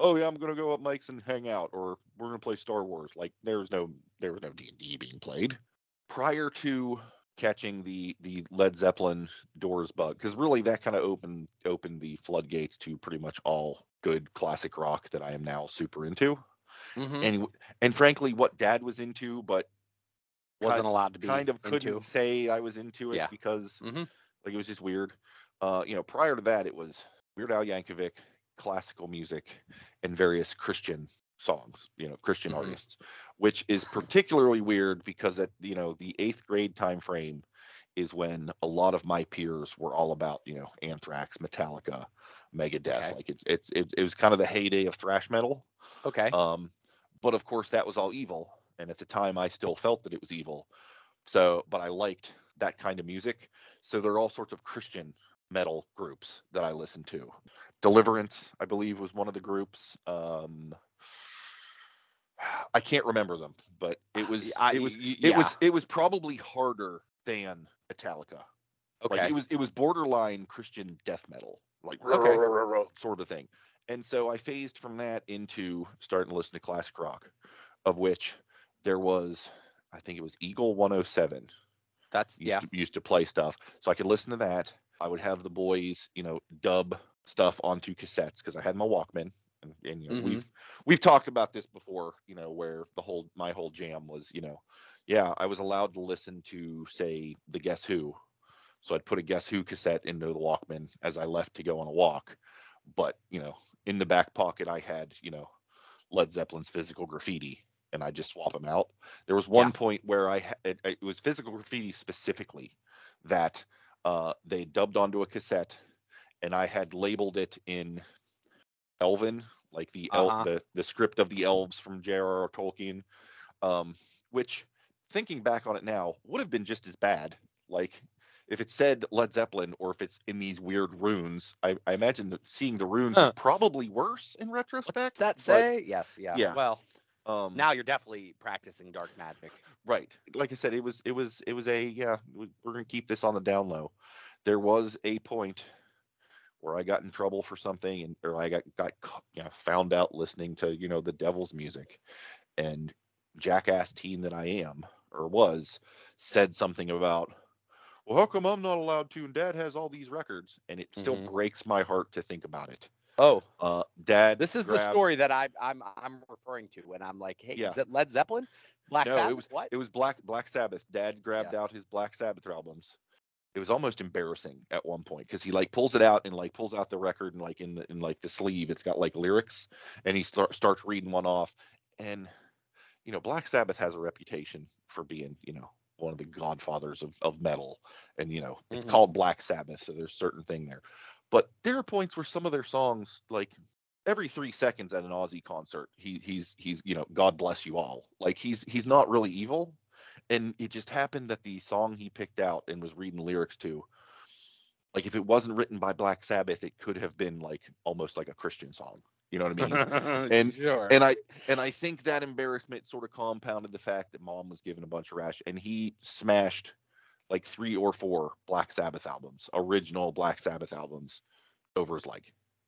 oh 0.00 0.16
yeah, 0.16 0.26
I'm 0.26 0.34
gonna 0.36 0.54
go 0.56 0.72
up 0.72 0.80
Mike's 0.80 1.08
and 1.10 1.22
hang 1.22 1.48
out, 1.48 1.70
or 1.72 1.98
we're 2.18 2.26
gonna 2.28 2.38
play 2.40 2.56
Star 2.56 2.82
Wars. 2.82 3.12
Like 3.14 3.32
there 3.44 3.58
was 3.58 3.70
no 3.70 3.90
there 4.18 4.32
was 4.32 4.42
no 4.42 4.50
D 4.50 4.68
and 4.68 4.78
D 4.78 4.96
being 4.96 5.20
played 5.20 5.56
prior 6.08 6.50
to 6.50 6.98
catching 7.36 7.82
the 7.84 8.16
the 8.20 8.44
Led 8.50 8.76
Zeppelin 8.76 9.28
Doors 9.58 9.92
bug, 9.92 10.16
because 10.16 10.34
really 10.34 10.62
that 10.62 10.82
kind 10.82 10.96
of 10.96 11.04
opened 11.04 11.48
opened 11.64 12.00
the 12.00 12.16
floodgates 12.16 12.76
to 12.78 12.98
pretty 12.98 13.18
much 13.18 13.38
all 13.44 13.86
good 14.02 14.32
classic 14.34 14.76
rock 14.78 15.08
that 15.10 15.22
I 15.22 15.32
am 15.32 15.42
now 15.44 15.66
super 15.66 16.04
into, 16.06 16.38
Mhm. 16.96 17.22
and 17.24 17.46
and 17.82 17.94
frankly 17.94 18.32
what 18.32 18.56
Dad 18.56 18.82
was 18.82 18.98
into, 18.98 19.42
but 19.42 19.68
Wasn't 20.60 20.78
kind- 20.82 20.86
allowed 20.86 21.14
to 21.14 21.20
be 21.20 21.28
kind 21.28 21.48
of 21.48 21.62
couldn't 21.62 22.00
say 22.00 22.48
I 22.48 22.60
was 22.60 22.76
into 22.76 23.12
it 23.12 23.16
Yeah. 23.16 23.28
because 23.28 23.78
Mhm. 23.82 24.08
like 24.44 24.54
it 24.54 24.56
was 24.56 24.66
just 24.66 24.80
weird. 24.80 25.12
Uh, 25.62 25.84
you 25.86 25.94
know, 25.94 26.02
prior 26.02 26.34
to 26.36 26.42
that, 26.42 26.66
it 26.66 26.74
was 26.74 27.04
Weird 27.36 27.52
Al 27.52 27.64
Yankovic, 27.64 28.12
classical 28.60 29.08
music, 29.08 29.62
and 30.02 30.14
various 30.16 30.54
Christian 30.54 31.08
songs. 31.38 31.88
You 31.96 32.08
know, 32.10 32.16
Christian 32.18 32.52
Mhm. 32.52 32.54
artists, 32.54 32.98
which 33.38 33.64
is 33.68 33.84
particularly 33.84 34.60
weird 34.60 35.02
because 35.04 35.38
at 35.38 35.50
you 35.60 35.74
know 35.74 35.94
the 35.94 36.14
eighth 36.18 36.46
grade 36.46 36.76
time 36.76 37.00
frame 37.00 37.42
is 37.96 38.14
when 38.14 38.50
a 38.62 38.66
lot 38.66 38.94
of 38.94 39.04
my 39.04 39.24
peers 39.24 39.76
were 39.78 39.94
all 39.94 40.12
about 40.12 40.42
you 40.46 40.56
know 40.56 40.68
Anthrax, 40.82 41.38
Metallica, 41.38 42.06
Megadeth. 42.54 42.96
Okay. 42.96 43.16
Like 43.16 43.30
it's 43.30 43.44
it's 43.46 43.70
it, 43.70 43.92
it 43.96 44.02
was 44.02 44.14
kind 44.14 44.32
of 44.34 44.38
the 44.38 44.46
heyday 44.46 44.86
of 44.86 44.94
thrash 44.96 45.30
metal. 45.30 45.66
Okay. 46.04 46.32
Um, 46.32 46.70
but 47.22 47.34
of 47.34 47.44
course, 47.44 47.70
that 47.70 47.86
was 47.86 47.96
all 47.96 48.12
evil, 48.12 48.52
and 48.78 48.90
at 48.90 48.98
the 48.98 49.04
time, 49.04 49.38
I 49.38 49.48
still 49.48 49.74
felt 49.74 50.02
that 50.04 50.14
it 50.14 50.20
was 50.20 50.32
evil. 50.32 50.66
So, 51.26 51.64
but 51.70 51.80
I 51.80 51.88
liked 51.88 52.34
that 52.58 52.78
kind 52.78 53.00
of 53.00 53.06
music. 53.06 53.50
So 53.82 54.00
there 54.00 54.12
are 54.12 54.18
all 54.18 54.28
sorts 54.28 54.52
of 54.52 54.64
Christian 54.64 55.14
metal 55.50 55.88
groups 55.96 56.42
that 56.52 56.64
I 56.64 56.72
listen 56.72 57.04
to. 57.04 57.30
Deliverance, 57.82 58.50
I 58.60 58.64
believe, 58.66 58.98
was 59.00 59.14
one 59.14 59.28
of 59.28 59.34
the 59.34 59.40
groups. 59.40 59.96
Um, 60.06 60.74
I 62.74 62.80
can't 62.80 63.04
remember 63.06 63.36
them, 63.36 63.54
but 63.78 63.98
it 64.14 64.28
was 64.28 64.52
I- 64.58 64.74
it 64.74 64.82
was 64.82 64.96
y- 64.96 65.16
it 65.22 65.36
was 65.36 65.56
it 65.60 65.72
was 65.72 65.84
probably 65.84 66.36
harder 66.36 67.02
than 67.26 67.66
Metallica. 67.92 68.42
okay. 69.04 69.16
Like 69.16 69.30
it 69.30 69.34
was 69.34 69.46
it 69.50 69.56
was 69.56 69.70
borderline 69.70 70.46
Christian 70.46 70.98
death 71.04 71.24
metal, 71.28 71.60
like 71.82 72.04
Okay. 72.04 72.36
sort 72.98 73.20
of 73.20 73.28
thing. 73.28 73.48
And 73.88 74.04
so 74.04 74.30
I 74.30 74.36
phased 74.36 74.78
from 74.78 74.98
that 74.98 75.24
into 75.26 75.86
starting 75.98 76.30
to 76.30 76.36
listen 76.36 76.52
to 76.54 76.60
classic 76.60 76.96
rock, 76.98 77.28
of 77.84 77.98
which 77.98 78.34
there 78.84 79.00
was, 79.00 79.50
I 79.92 79.98
think 79.98 80.16
it 80.16 80.22
was 80.22 80.36
Eagle 80.40 80.76
107 80.76 81.48
That's 82.12 82.38
used, 82.38 82.48
yeah. 82.48 82.60
to, 82.60 82.68
used 82.70 82.94
to 82.94 83.00
play 83.00 83.24
stuff. 83.24 83.56
So 83.80 83.90
I 83.90 83.94
could 83.94 84.06
listen 84.06 84.30
to 84.30 84.36
that. 84.36 84.72
I 85.00 85.08
would 85.08 85.20
have 85.20 85.42
the 85.42 85.50
boys, 85.50 86.08
you 86.14 86.22
know, 86.22 86.38
dub 86.60 86.96
stuff 87.24 87.60
onto 87.62 87.94
cassettes 87.94 88.38
because 88.38 88.56
I 88.56 88.62
had 88.62 88.76
my 88.76 88.86
Walkman. 88.86 89.32
And, 89.62 89.74
and 89.84 90.02
you 90.02 90.08
know, 90.10 90.14
Mhm. 90.14 90.20
we've 90.20 90.46
we've 90.86 91.00
talked 91.00 91.28
about 91.28 91.52
this 91.52 91.66
before, 91.66 92.14
you 92.26 92.34
know, 92.34 92.50
where 92.50 92.84
the 92.96 93.02
whole 93.02 93.30
my 93.36 93.52
whole 93.52 93.70
jam 93.70 94.06
was, 94.06 94.30
you 94.34 94.40
know, 94.40 94.62
yeah, 95.06 95.34
I 95.36 95.46
was 95.46 95.58
allowed 95.58 95.94
to 95.94 96.00
listen 96.00 96.42
to 96.46 96.86
say 96.88 97.36
the 97.48 97.58
Guess 97.58 97.84
Who. 97.84 98.14
So 98.80 98.94
I'd 98.94 99.04
put 99.04 99.18
a 99.18 99.22
Guess 99.22 99.48
Who 99.48 99.64
cassette 99.64 100.06
into 100.06 100.26
the 100.26 100.34
Walkman 100.34 100.88
as 101.02 101.16
I 101.16 101.24
left 101.24 101.54
to 101.54 101.62
go 101.62 101.80
on 101.80 101.86
a 101.88 101.92
walk. 101.92 102.36
But, 102.96 103.18
you 103.30 103.40
know, 103.40 103.56
in 103.86 103.98
the 103.98 104.06
back 104.06 104.34
pocket 104.34 104.68
I 104.68 104.80
had, 104.80 105.14
you 105.22 105.30
know, 105.30 105.48
Led 106.10 106.32
Zeppelin's 106.32 106.68
physical 106.70 107.06
graffiti 107.06 107.64
and 107.92 108.02
I 108.02 108.10
just 108.10 108.30
swap 108.30 108.52
them 108.52 108.64
out. 108.66 108.88
There 109.26 109.36
was 109.36 109.48
one 109.48 109.72
Yeah. 109.72 109.72
point 109.72 110.02
where 110.04 110.28
I 110.28 110.40
ha- 110.40 110.54
it, 110.64 110.80
it 110.84 111.02
was 111.02 111.20
physical 111.20 111.52
graffiti 111.52 111.92
specifically 111.92 112.76
that 113.24 113.64
uh, 114.04 114.34
they 114.44 114.64
dubbed 114.64 114.96
onto 114.96 115.22
a 115.22 115.26
cassette, 115.26 115.78
and 116.42 116.54
I 116.54 116.66
had 116.66 116.94
labeled 116.94 117.36
it 117.36 117.58
in 117.66 118.00
Elven, 119.00 119.44
like 119.72 119.90
the 119.92 120.10
el- 120.12 120.30
Uh-huh. 120.30 120.44
the 120.44 120.62
the 120.74 120.84
script 120.84 121.18
of 121.18 121.28
the 121.28 121.44
elves 121.44 121.78
from 121.78 122.02
J.R.R. 122.02 122.48
Tolkien, 122.48 123.02
um, 123.62 123.96
which 124.30 124.66
thinking 125.10 125.40
back 125.42 125.66
on 125.66 125.76
it 125.76 125.84
now 125.84 126.14
would 126.24 126.40
have 126.40 126.50
been 126.50 126.64
just 126.64 126.86
as 126.86 126.96
bad. 126.96 127.36
Like 127.68 128.02
if 128.48 128.60
it 128.60 128.68
said 128.70 129.04
Led 129.10 129.32
Zeppelin 129.32 129.74
or 129.78 129.90
if 129.92 130.02
it's 130.02 130.18
in 130.26 130.38
these 130.38 130.60
weird 130.60 130.94
runes, 131.00 131.54
I, 131.62 131.76
I 131.86 131.94
imagine 131.94 132.30
that 132.30 132.46
seeing 132.48 132.78
the 132.78 132.86
runes 132.86 133.16
Huh. 133.16 133.26
is 133.34 133.40
probably 133.40 133.88
worse 133.88 134.34
in 134.34 134.50
retrospect. 134.50 134.96
What's 134.96 135.18
that 135.20 135.40
say? 135.40 135.82
yes. 135.86 136.18
Yeah. 136.20 136.36
yeah. 136.36 136.54
Well, 136.54 136.80
um, 137.26 137.54
now 137.56 137.72
you're 137.72 137.84
definitely 137.84 138.34
practicing 138.40 138.90
dark 138.92 139.10
magic. 139.16 139.52
Right. 139.86 140.10
Like 140.34 140.52
I 140.52 140.56
said, 140.56 140.74
it 140.74 140.82
was 140.82 141.00
it 141.04 141.12
was 141.12 141.42
it 141.46 141.52
was 141.54 141.68
a 141.68 141.84
yeah. 141.84 142.16
We're 142.34 142.72
gonna 142.72 142.84
keep 142.84 143.08
this 143.08 143.24
on 143.24 143.34
the 143.34 143.40
down 143.40 143.68
low. 143.68 143.92
There 144.44 144.58
was 144.58 144.96
a 145.04 145.18
point 145.20 145.64
where 146.60 146.76
I 146.76 146.82
got 146.82 147.02
in 147.02 147.10
trouble 147.10 147.42
for 147.42 147.56
something, 147.56 148.02
and 148.02 148.16
or 148.22 148.40
I 148.40 148.48
got 148.48 148.62
got 148.76 148.92
you 149.34 149.42
know 149.42 149.50
found 149.50 149.92
out 149.92 150.14
listening 150.14 150.56
to 150.56 150.74
you 150.74 150.88
know 150.88 151.00
the 151.00 151.12
devil's 151.12 151.54
music, 151.54 152.00
and 152.58 152.92
jackass 153.38 153.92
teen 153.92 154.22
that 154.22 154.34
I 154.34 154.46
am 154.46 154.84
or 155.12 155.28
was 155.28 155.80
said 156.18 156.54
something 156.56 156.90
about. 156.90 157.32
Well, 158.06 158.18
how 158.18 158.26
come 158.26 158.46
I'm 158.46 158.62
not 158.62 158.78
allowed 158.78 159.10
to? 159.10 159.24
And 159.24 159.34
Dad 159.34 159.54
has 159.54 159.76
all 159.76 159.88
these 159.88 160.10
records, 160.10 160.58
and 160.68 160.80
it 160.80 160.88
still 160.94 161.16
Mhm. 161.16 161.26
breaks 161.26 161.64
my 161.66 161.82
heart 161.82 162.12
to 162.12 162.22
think 162.22 162.44
about 162.44 162.70
it. 162.70 162.88
Oh, 163.18 163.42
Uh, 163.60 163.84
Dad, 164.02 164.38
this 164.38 164.56
is 164.56 164.66
the 164.66 164.78
story 164.78 165.16
that 165.16 165.30
I, 165.30 165.48
I'm 165.60 165.82
I'm 165.96 166.22
referring 166.28 166.68
to 166.70 166.82
when 166.82 167.02
I'm 167.02 167.18
like, 167.18 167.38
hey, 167.40 167.54
Yeah. 167.54 167.68
is 167.68 167.76
it 167.76 167.90
Led 167.90 168.10
Zeppelin? 168.12 168.46
Black 168.88 169.06
No, 169.06 169.14
Sabbath? 169.14 169.30
it 169.30 169.36
was 169.36 169.46
what? 169.50 169.68
it 169.70 169.76
was 169.76 169.88
Black 169.88 170.16
Black 170.22 170.48
Sabbath. 170.48 170.84
Dad 170.90 171.22
grabbed 171.22 171.54
out 171.54 171.70
his 171.72 171.84
Black 171.84 172.14
Sabbath 172.14 172.46
albums. 172.46 172.96
It 173.54 173.58
was 173.58 173.70
almost 173.70 174.00
embarrassing 174.00 174.66
at 174.70 174.86
one 174.86 175.02
point 175.02 175.26
because 175.26 175.42
he 175.42 175.50
like 175.50 175.72
pulls 175.72 175.94
it 175.94 176.02
out 176.02 176.22
and 176.26 176.34
like 176.34 176.54
pulls 176.54 176.74
out 176.74 176.90
the 176.90 176.98
record 176.98 177.34
and 177.34 177.42
like 177.42 177.60
in 177.60 177.74
the 177.74 177.86
in 177.90 178.00
like 178.00 178.20
the 178.20 178.28
sleeve 178.28 178.70
it's 178.70 178.82
got 178.82 178.98
like 178.98 179.16
lyrics 179.16 179.68
and 180.04 180.16
he 180.16 180.22
start, 180.22 180.54
starts 180.54 180.84
reading 180.84 181.10
one 181.10 181.26
off 181.26 181.52
and 181.98 182.28
you 183.04 183.12
know 183.12 183.20
Black 183.20 183.48
Sabbath 183.48 183.78
has 183.78 183.94
a 183.94 184.00
reputation 184.00 184.68
for 184.88 185.04
being 185.04 185.36
you 185.42 185.52
know 185.52 185.70
one 185.96 186.12
of 186.12 186.18
the 186.18 186.24
godfathers 186.24 187.02
of, 187.02 187.14
of 187.22 187.40
metal 187.42 187.78
and 188.18 188.32
you 188.32 188.40
know 188.40 188.58
it's 188.70 188.84
Mhm. 188.84 188.90
called 188.90 189.12
Black 189.12 189.42
Sabbath 189.42 189.80
so 189.80 189.92
there's 189.92 190.14
certain 190.14 190.44
thing 190.44 190.66
there 190.66 190.80
but 191.30 191.50
there 191.64 191.78
are 191.78 191.82
points 191.82 192.16
where 192.16 192.24
some 192.24 192.46
of 192.46 192.52
their 192.52 192.64
songs 192.64 193.22
like 193.30 193.50
every 194.06 194.28
three 194.28 194.52
seconds 194.52 194.92
at 194.92 195.04
an 195.04 195.10
Ozzy 195.10 195.42
concert, 195.44 195.88
he 195.96 196.20
he's 196.22 196.54
he's 196.58 196.82
you 196.84 196.94
know 196.94 197.06
God 197.12 197.36
bless 197.36 197.66
you 197.66 197.78
all. 197.78 198.04
Like 198.18 198.38
he's 198.38 198.64
he's 198.66 198.86
not 198.86 199.08
really 199.10 199.30
evil, 199.30 199.74
and 200.30 200.54
it 200.58 200.70
just 200.70 200.88
happened 200.88 201.28
that 201.28 201.42
the 201.42 201.58
song 201.58 201.94
he 201.94 202.08
picked 202.08 202.40
out 202.40 202.64
and 202.68 202.80
was 202.82 202.96
reading 202.96 203.24
lyrics 203.24 203.56
to, 203.58 203.84
like 204.94 205.06
if 205.06 205.14
it 205.14 205.26
wasn't 205.26 205.56
written 205.56 205.78
by 205.78 205.92
Black 205.92 206.24
Sabbath, 206.24 206.64
it 206.64 206.78
could 206.78 206.96
have 206.98 207.16
been 207.16 207.40
like 207.40 207.62
almost 207.84 208.16
like 208.16 208.28
a 208.28 208.34
Christian 208.34 208.72
song. 208.72 209.02
You 209.30 209.38
know 209.38 209.48
what 209.48 209.62
I 209.62 209.66
mean? 209.66 210.32
and- 210.32 210.54
sure. 210.54 210.88
and 210.90 211.04
I 211.04 211.16
and 211.46 211.60
I 211.60 211.70
think 211.70 212.04
that 212.04 212.22
embarrassment 212.22 212.88
sort 212.88 213.04
of 213.04 213.12
compounded 213.12 213.72
the 213.72 213.78
fact 213.78 214.12
that 214.12 214.22
mom 214.22 214.48
was 214.48 214.60
given 214.62 214.82
a 214.84 214.88
bunch 214.88 215.12
of 215.12 215.18
rash, 215.18 215.42
and 215.46 215.58
he 215.58 215.94
smashed 216.00 216.74
like 217.28 217.44
three 217.44 217.76
or 217.76 217.92
four 217.92 218.32
Black 218.48 218.72
Sabbath 218.72 219.06
albums, 219.06 219.48
original 219.54 220.10
Black 220.10 220.40
Sabbath 220.40 220.72
albums, 220.72 221.22
over 221.76 221.94
his 221.94 222.06
leg, 222.06 222.22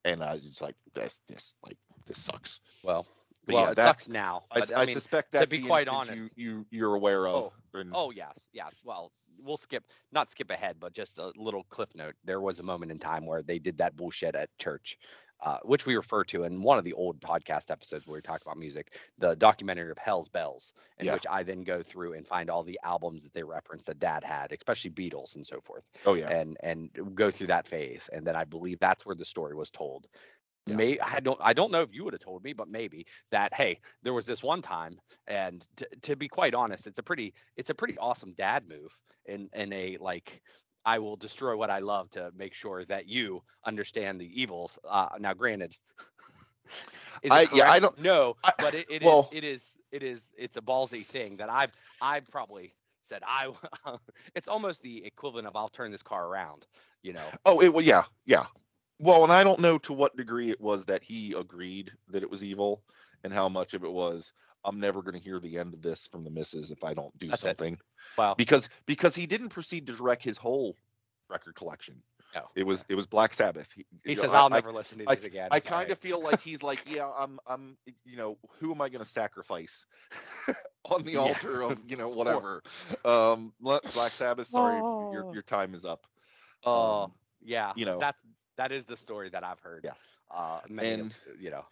and 0.04 0.22
I 0.22 0.34
was 0.34 0.42
just 0.42 0.62
like, 0.62 0.76
this 0.94 1.20
this 1.28 1.54
like 1.64 1.78
this 2.06 2.18
sucks. 2.18 2.60
well, 2.84 3.06
But 3.46 3.54
well, 3.54 3.64
yeah, 3.64 3.70
it 3.72 3.76
that's 3.76 4.02
sucks 4.02 4.08
now. 4.08 4.44
I, 4.50 4.60
I, 4.60 4.82
I 4.82 4.86
mean, 4.86 4.94
suspect 4.94 5.32
to 5.32 5.38
that's 5.38 5.50
be 5.50 5.58
the 5.58 5.66
quite 5.66 5.88
honest- 5.88 6.32
you, 6.36 6.44
you 6.48 6.66
you're 6.70 6.94
aware 6.94 7.26
of. 7.26 7.52
and- 7.74 7.90
Oh 7.94 8.10
yes, 8.10 8.48
yes. 8.52 8.72
Well, 8.84 9.12
we'll 9.38 9.56
skip 9.56 9.84
not 10.12 10.30
skip 10.30 10.50
ahead, 10.50 10.76
but 10.78 10.92
just 10.92 11.18
a 11.18 11.32
little 11.36 11.64
cliff 11.64 11.94
note. 11.94 12.14
There 12.24 12.40
was 12.40 12.60
a 12.60 12.62
moment 12.62 12.92
in 12.92 12.98
time 12.98 13.26
where 13.26 13.42
they 13.42 13.58
did 13.58 13.78
that 13.78 13.96
bullshit 13.96 14.36
at 14.36 14.48
church, 14.58 14.96
uh, 15.40 15.58
which 15.64 15.86
we 15.86 15.96
refer 15.96 16.22
to 16.24 16.44
in 16.44 16.62
one 16.62 16.78
of 16.78 16.84
the 16.84 16.92
old 16.92 17.20
podcast 17.20 17.72
episodes 17.72 18.06
where 18.06 18.14
we 18.14 18.22
talk 18.22 18.42
about 18.42 18.56
music, 18.58 18.96
the 19.18 19.34
documentary 19.34 19.90
of 19.90 19.98
Hell's 19.98 20.28
Bells, 20.28 20.72
in 20.98 21.06
Yeah. 21.06 21.14
which 21.14 21.26
I 21.28 21.42
then 21.42 21.64
go 21.64 21.82
through 21.82 22.12
and 22.12 22.24
find 22.24 22.48
all 22.48 22.62
the 22.62 22.78
albums 22.84 23.24
that 23.24 23.32
they 23.32 23.42
reference 23.42 23.86
that 23.86 23.98
Dad 23.98 24.22
had, 24.22 24.52
especially 24.52 24.90
Beatles 24.92 25.34
and 25.34 25.44
so 25.44 25.60
forth, 25.60 25.84
oh 26.06 26.14
yeah, 26.14 26.28
and 26.30 26.56
and 26.62 26.90
go 27.16 27.32
through 27.32 27.48
that 27.48 27.66
phase. 27.66 28.08
And 28.12 28.24
then 28.24 28.36
I 28.36 28.44
believe 28.44 28.78
that's 28.78 29.04
where 29.04 29.16
the 29.16 29.24
story 29.24 29.56
was 29.56 29.72
told. 29.72 30.06
Yeah. 30.66 30.76
May 30.76 30.98
I 31.00 31.18
don't 31.20 31.38
I 31.42 31.52
don't 31.54 31.72
know 31.72 31.80
if 31.82 31.92
you 31.92 32.04
would 32.04 32.12
have 32.14 32.20
told 32.20 32.44
me, 32.44 32.52
but 32.52 32.68
maybe 32.68 33.06
that 33.32 33.52
hey, 33.52 33.80
there 34.02 34.12
was 34.12 34.26
this 34.26 34.42
one 34.44 34.62
time, 34.62 35.00
and 35.26 35.66
t- 35.76 35.86
to 36.02 36.14
be 36.16 36.28
quite 36.28 36.54
honest, 36.54 36.86
it's 36.86 37.00
a 37.00 37.02
pretty 37.02 37.34
it's 37.56 37.70
a 37.70 37.74
pretty 37.74 37.98
awesome 37.98 38.32
dad 38.34 38.68
move 38.68 38.96
in 39.26 39.48
in 39.54 39.72
a 39.72 39.96
like 40.00 40.40
I 40.84 40.98
will 41.00 41.16
destroy 41.16 41.56
what 41.56 41.70
I 41.70 41.80
love 41.80 42.10
to 42.10 42.30
make 42.36 42.54
sure 42.54 42.84
that 42.84 43.08
you 43.08 43.42
understand 43.64 44.20
the 44.20 44.40
evils. 44.40 44.78
Uh, 44.88 45.08
now, 45.18 45.32
granted, 45.32 45.74
is 47.22 47.32
I- 47.32 47.46
yeah, 47.52 47.70
I 47.70 47.78
don't- 47.80 47.98
know, 48.00 48.36
but 48.58 48.74
it, 48.74 48.86
it 48.88 49.02
is 49.02 49.06
well- 49.06 49.28
it 49.32 49.44
is 49.44 49.76
it 49.90 50.02
is 50.02 50.30
it's 50.36 50.56
a 50.56 50.60
ballsy 50.62 51.04
thing 51.04 51.38
that 51.38 51.50
I've 51.50 51.72
I've 52.00 52.28
probably 52.30 52.72
said 53.02 53.22
I. 53.26 53.50
it's 54.36 54.46
almost 54.48 54.82
the 54.82 55.04
equivalent 55.04 55.48
of 55.48 55.56
I'll 55.56 55.68
turn 55.68 55.90
this 55.90 56.02
car 56.04 56.24
around. 56.26 56.66
You 57.02 57.14
know. 57.14 57.24
oh 57.44 57.60
it 57.60 57.72
well 57.74 57.84
yeah 57.84 58.04
yeah. 58.26 58.44
Well, 59.02 59.24
and 59.24 59.32
I 59.32 59.42
don't 59.42 59.58
know 59.60 59.78
to 59.78 59.92
what 59.92 60.16
degree 60.16 60.50
it 60.50 60.60
was 60.60 60.84
that 60.86 61.02
he 61.02 61.32
agreed 61.36 61.90
that 62.10 62.22
it 62.22 62.30
was 62.30 62.44
evil, 62.44 62.82
and 63.24 63.32
how 63.34 63.48
much 63.48 63.74
of 63.74 63.82
it 63.84 63.90
was 63.92 64.32
I'm 64.64 64.78
never 64.78 65.02
going 65.02 65.18
to 65.18 65.22
hear 65.22 65.40
the 65.40 65.58
end 65.58 65.74
of 65.74 65.82
this 65.82 66.06
from 66.06 66.22
the 66.22 66.30
missus 66.30 66.70
if 66.70 66.84
I 66.84 66.94
don't 66.94 67.16
do 67.18 67.26
That's 67.28 67.42
it. 67.42 67.58
something. 67.58 67.78
Well, 68.16 68.36
because 68.36 68.68
because 68.86 69.16
he 69.16 69.26
didn't 69.26 69.48
proceed 69.48 69.88
to 69.88 69.94
wreck 69.94 70.22
his 70.22 70.38
whole 70.38 70.76
record 71.28 71.56
collection. 71.56 72.02
No. 72.32 72.42
It 72.54 72.64
was 72.64 72.84
it 72.88 72.94
was 72.94 73.06
Black 73.06 73.34
Sabbath. 73.34 73.68
He 73.74 73.84
know, 74.06 74.14
says, 74.14 74.32
I- 74.32 74.38
"I'll 74.38 74.46
I- 74.46 74.56
never 74.56 74.72
listen 74.72 74.98
to 75.00 75.04
these 75.06 75.24
again." 75.24 75.48
I 75.50 75.56
It's 75.56 75.66
all 75.66 75.70
kind 75.72 75.88
right. 75.88 75.92
of 75.92 75.98
feel 75.98 76.22
like 76.22 76.40
he's 76.40 76.62
like, 76.62 76.80
yeah, 76.86 77.10
I'm, 77.18 77.40
I'm, 77.46 77.76
you 78.04 78.16
know, 78.16 78.38
who 78.60 78.72
am 78.72 78.80
I 78.80 78.88
going 78.88 79.04
to 79.04 79.10
sacrifice 79.10 79.84
on 80.84 81.02
the 81.02 81.12
Yeah. 81.12 81.18
altar 81.18 81.62
of, 81.62 81.78
you 81.88 81.96
know, 81.96 82.08
whatever. 82.20 82.62
Um, 83.04 83.52
Black 83.60 84.12
Sabbath, 84.12 84.46
sorry, 84.46 84.76
your 84.76 85.24
Oh. 85.26 85.32
your 85.32 85.42
time 85.42 85.74
is 85.74 85.84
up. 85.84 86.06
Oh, 86.64 87.02
um, 87.04 87.12
yeah. 87.42 87.72
you 87.74 87.84
know. 87.84 87.98
that 87.98 88.14
that 88.56 88.72
is 88.72 88.84
the 88.86 88.96
story 88.96 89.30
that 89.30 89.44
I've 89.44 89.60
heard. 89.60 89.84
Yeah. 89.84 89.94
Uh, 90.30 90.60
many 90.68 90.92
of- 90.92 91.00
And- 91.00 91.40
you 91.40 91.50
know. 91.50 91.64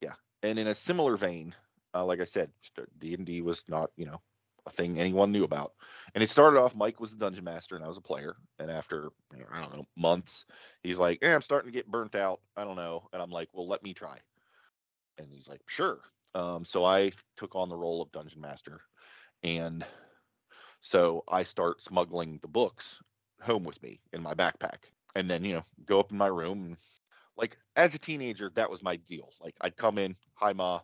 Yeah, 0.00 0.14
and 0.42 0.58
in 0.58 0.66
a 0.66 0.74
similar 0.74 1.16
vein, 1.16 1.54
uh, 1.94 2.04
like 2.04 2.20
I 2.20 2.24
said, 2.24 2.50
D 2.98 3.14
and 3.14 3.26
D 3.26 3.42
was 3.42 3.68
not, 3.68 3.90
you 3.96 4.06
know, 4.06 4.20
a 4.66 4.70
thing 4.70 4.98
anyone 4.98 5.32
knew 5.32 5.44
about. 5.44 5.74
And 6.14 6.22
it 6.22 6.28
started 6.28 6.58
off, 6.60 6.74
Mike 6.74 7.00
was 7.00 7.10
the 7.10 7.18
dungeon 7.18 7.44
master, 7.44 7.76
and 7.76 7.84
I 7.84 7.88
was 7.88 7.98
a 7.98 8.02
player. 8.02 8.36
And 8.58 8.70
after, 8.70 9.10
you 9.32 9.40
know, 9.40 9.46
I 9.50 9.60
don't 9.60 9.74
know, 9.76 9.84
months, 9.96 10.44
he's 10.82 10.98
like, 10.98 11.20
"Yeah, 11.22 11.34
I'm 11.34 11.42
starting 11.42 11.70
to 11.70 11.76
get 11.76 11.90
burnt 11.90 12.14
out. 12.14 12.40
I 12.56 12.64
don't 12.64 12.76
know." 12.76 13.08
And 13.12 13.22
I'm 13.22 13.30
like, 13.30 13.48
"Well, 13.52 13.66
let 13.68 13.82
me 13.82 13.94
try." 13.94 14.18
And 15.18 15.30
he's 15.32 15.48
like, 15.48 15.62
"Sure." 15.66 16.00
Um, 16.34 16.64
so 16.64 16.84
I 16.84 17.12
took 17.36 17.54
on 17.56 17.68
the 17.68 17.76
role 17.76 18.02
of 18.02 18.12
dungeon 18.12 18.40
master, 18.40 18.80
and 19.42 19.84
so 20.80 21.24
I 21.28 21.42
start 21.42 21.82
smuggling 21.82 22.38
the 22.40 22.48
books 22.48 23.02
home 23.42 23.64
with 23.64 23.82
me 23.82 24.00
in 24.12 24.22
my 24.22 24.34
backpack, 24.34 24.78
and 25.16 25.28
then 25.30 25.44
you 25.44 25.54
know 25.54 25.64
go 25.84 26.00
up 26.00 26.12
in 26.12 26.18
my 26.18 26.26
room. 26.28 26.64
And, 26.64 26.76
like 27.36 27.58
as 27.76 27.94
a 27.94 27.98
teenager, 27.98 28.50
that 28.50 28.70
was 28.70 28.82
my 28.82 28.96
deal. 28.96 29.30
Like 29.40 29.56
I'd 29.62 29.76
come 29.76 29.98
in, 29.98 30.16
hi 30.34 30.52
ma. 30.54 30.82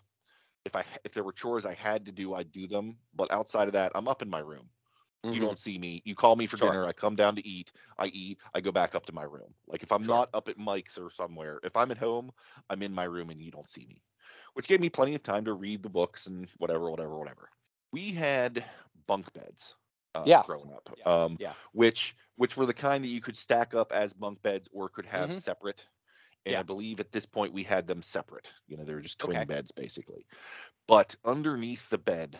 If 0.65 0.77
I 0.77 0.85
if 1.05 1.13
there 1.13 1.25
were 1.25 1.33
chores 1.33 1.67
I 1.67 1.75
had 1.75 2.07
to 2.07 2.13
do, 2.13 2.35
I'd 2.35 2.53
do 2.53 2.67
them. 2.67 2.99
But 3.15 3.33
outside 3.33 3.69
of 3.69 3.75
that, 3.75 3.93
I'm 3.95 4.09
up 4.09 4.23
in 4.23 4.31
my 4.31 4.41
room. 4.41 4.71
You 5.31 5.41
Mhm. 5.41 5.41
don't 5.41 5.59
see 5.59 5.79
me. 5.79 6.03
You 6.05 6.15
call 6.15 6.37
me 6.37 6.47
for 6.47 6.57
Sure. 6.57 6.59
dinner. 6.59 6.87
I 6.87 6.93
come 6.93 7.17
down 7.17 7.37
to 7.37 7.47
eat. 7.47 7.73
I 7.99 8.07
eat. 8.09 8.41
I 8.55 8.61
go 8.61 8.73
back 8.73 8.95
up 8.95 9.07
to 9.07 9.13
my 9.15 9.25
room. 9.25 9.55
Like 9.67 9.83
if 9.83 9.93
I'm 9.93 10.07
Sure. 10.07 10.07
not 10.07 10.31
up 10.35 10.49
at 10.49 10.59
Mike's 10.59 10.99
or 10.99 11.11
somewhere, 11.11 11.61
if 11.65 11.77
I'm 11.77 11.91
at 11.91 11.99
home, 11.99 12.31
I'm 12.71 12.83
in 12.83 12.95
my 12.95 13.05
room 13.05 13.31
and 13.31 13.41
you 13.41 13.51
don't 13.51 13.71
see 13.71 13.87
me, 13.87 14.05
which 14.55 14.69
gave 14.69 14.81
me 14.81 14.91
plenty 14.91 15.15
of 15.17 15.23
time 15.25 15.45
to 15.47 15.55
read 15.55 15.83
the 15.83 15.91
books 15.91 16.27
and 16.29 16.49
whatever, 16.59 16.91
whatever, 16.91 17.19
whatever. 17.19 17.51
We 17.93 18.13
had 18.13 18.65
bunk 19.07 19.33
beds. 19.33 19.75
Uh, 20.17 20.23
Yeah. 20.27 20.43
Growing 20.47 20.73
up, 20.73 20.89
Yeah. 20.97 21.05
um, 21.05 21.37
Yeah. 21.39 21.53
which 21.73 22.17
which 22.37 22.57
were 22.57 22.67
the 22.67 22.75
kind 22.75 23.03
that 23.03 23.09
you 23.09 23.21
could 23.21 23.37
stack 23.37 23.75
up 23.75 23.93
as 23.93 24.13
bunk 24.13 24.43
beds 24.43 24.69
or 24.73 24.89
could 24.89 25.07
have 25.07 25.31
Mhm. 25.31 25.35
separate. 25.35 25.89
And 26.45 26.53
Yeah. 26.53 26.61
I 26.61 26.63
believe 26.63 27.01
at 27.01 27.13
this 27.13 27.27
point 27.27 27.53
we 27.53 27.63
had 27.63 27.87
them 27.87 28.03
separate. 28.03 28.53
You 28.67 28.77
know, 28.77 28.85
they 28.85 28.95
were 28.95 29.01
just 29.01 29.19
twin 29.19 29.37
Okay. 29.39 29.45
beds 29.47 29.73
basically. 29.73 30.27
But 30.87 31.17
underneath 31.25 31.89
the 31.91 31.99
bed, 31.99 32.39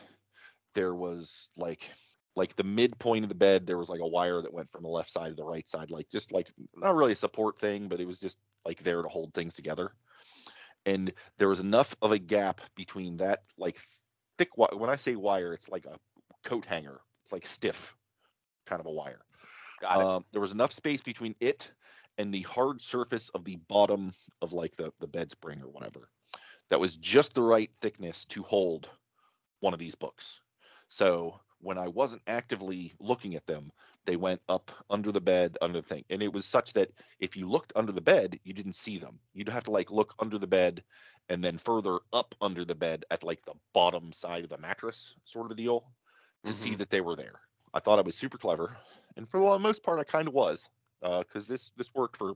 there 0.75 0.95
was 0.95 1.51
like 1.57 1.91
like 2.35 2.55
the 2.57 2.65
midpoint 2.65 3.25
of 3.25 3.31
the 3.31 3.35
bed 3.35 3.67
there 3.67 3.79
was 3.79 3.89
like 3.89 4.01
a 4.01 4.07
wire 4.07 4.41
that 4.43 4.53
went 4.53 4.69
from 4.71 4.83
the 4.83 4.89
left 4.91 5.11
side 5.11 5.31
to 5.31 5.35
the 5.35 5.45
right 5.45 5.67
side 5.69 5.91
like 5.91 6.09
just 6.11 6.33
like 6.33 6.53
not 6.75 6.95
really 6.95 7.13
a 7.13 7.17
support 7.17 7.59
thing 7.59 7.89
but 7.89 7.99
it 8.01 8.07
was 8.07 8.21
just 8.21 8.39
like 8.67 8.83
there 8.83 9.01
to 9.03 9.09
hold 9.09 9.33
things 9.33 9.55
together 9.55 9.95
and 10.85 11.13
there 11.39 11.49
was 11.49 11.61
enough 11.61 11.97
of 12.03 12.13
a 12.13 12.19
gap 12.19 12.61
between 12.75 13.17
that 13.17 13.41
like 13.57 13.81
thick 14.37 14.51
wi- 14.57 14.75
when 14.79 14.91
i 14.91 14.97
say 14.97 15.17
wire 15.17 15.55
it's 15.55 15.69
like 15.71 15.87
a 15.87 15.99
coat 16.45 16.67
hanger 16.67 17.01
it's 17.27 17.33
like 17.33 17.45
stiff 17.45 17.97
kind 18.67 18.79
of 18.79 18.87
a 18.87 18.91
wire. 18.91 19.21
Got 19.81 20.01
it. 20.01 20.07
um, 20.07 20.25
there 20.31 20.41
was 20.41 20.53
enough 20.53 20.71
space 20.71 21.01
between 21.01 21.35
it 21.41 21.73
and 22.19 22.33
the 22.33 22.43
hard 22.43 22.81
surface 22.81 23.31
of 23.31 23.45
the 23.45 23.57
bottom 23.69 24.15
of 24.41 24.53
like 24.53 24.77
the 24.77 24.93
the 25.01 25.09
bed 25.09 25.33
spring 25.33 25.61
or 25.61 25.69
whatever 25.69 26.09
that 26.71 26.79
was 26.79 26.97
just 26.97 27.35
the 27.35 27.43
right 27.43 27.71
thickness 27.81 28.25
to 28.27 28.43
hold 28.45 28.89
one 29.61 29.73
of 29.73 29.79
these 29.79 29.97
books. 29.97 30.41
So 30.89 31.41
when 31.61 31.79
i 31.79 31.89
wasn't 31.89 32.23
actively 32.27 32.93
looking 33.01 33.35
at 33.35 33.47
them 33.47 33.73
they 34.05 34.15
went 34.15 34.43
up 34.49 34.71
under 34.89 35.11
the 35.11 35.21
bed 35.21 35.57
under 35.61 35.81
the 35.81 35.87
thing. 35.87 36.05
And 36.11 36.23
it 36.23 36.33
was 36.33 36.47
such 36.47 36.75
that 36.75 36.93
if 37.19 37.37
you 37.37 37.49
looked 37.49 37.73
under 37.75 37.91
the 37.91 38.01
bed 38.01 38.39
you 38.45 38.53
didn't 38.53 38.77
see 38.77 38.99
them. 38.99 39.19
You'd 39.35 39.49
have 39.49 39.65
to 39.65 39.73
like 39.73 39.91
look 39.91 40.15
under 40.21 40.39
the 40.39 40.47
bed 40.47 40.85
and 41.29 41.43
then 41.43 41.59
further 41.59 41.99
up 42.13 42.37
under 42.41 42.65
the 42.65 42.77
bed 42.77 43.05
at 43.11 43.25
like 43.25 43.45
the 43.45 43.55
bottom 43.75 44.13
side 44.13 44.45
of 44.45 44.51
the 44.51 44.59
mattress 44.59 45.17
sort 45.25 45.47
of 45.47 45.53
a 45.53 45.57
deal 45.57 45.91
to 46.47 46.55
see 46.55 46.75
Mhm. 46.75 46.79
that 46.79 46.91
they 46.91 47.01
were 47.01 47.17
there. 47.17 47.41
I 47.75 47.81
thought 47.81 47.99
i 47.99 48.03
was 48.03 48.17
super 48.17 48.39
clever 48.39 48.77
and 49.17 49.29
for 49.29 49.39
the 49.41 49.59
most 49.59 49.83
part 49.83 50.01
i 50.01 50.05
kind 50.05 50.29
of 50.29 50.35
was 50.35 50.69
because 51.03 51.47
this 51.47 51.71
this 51.77 51.93
worked 51.95 52.17
for 52.17 52.35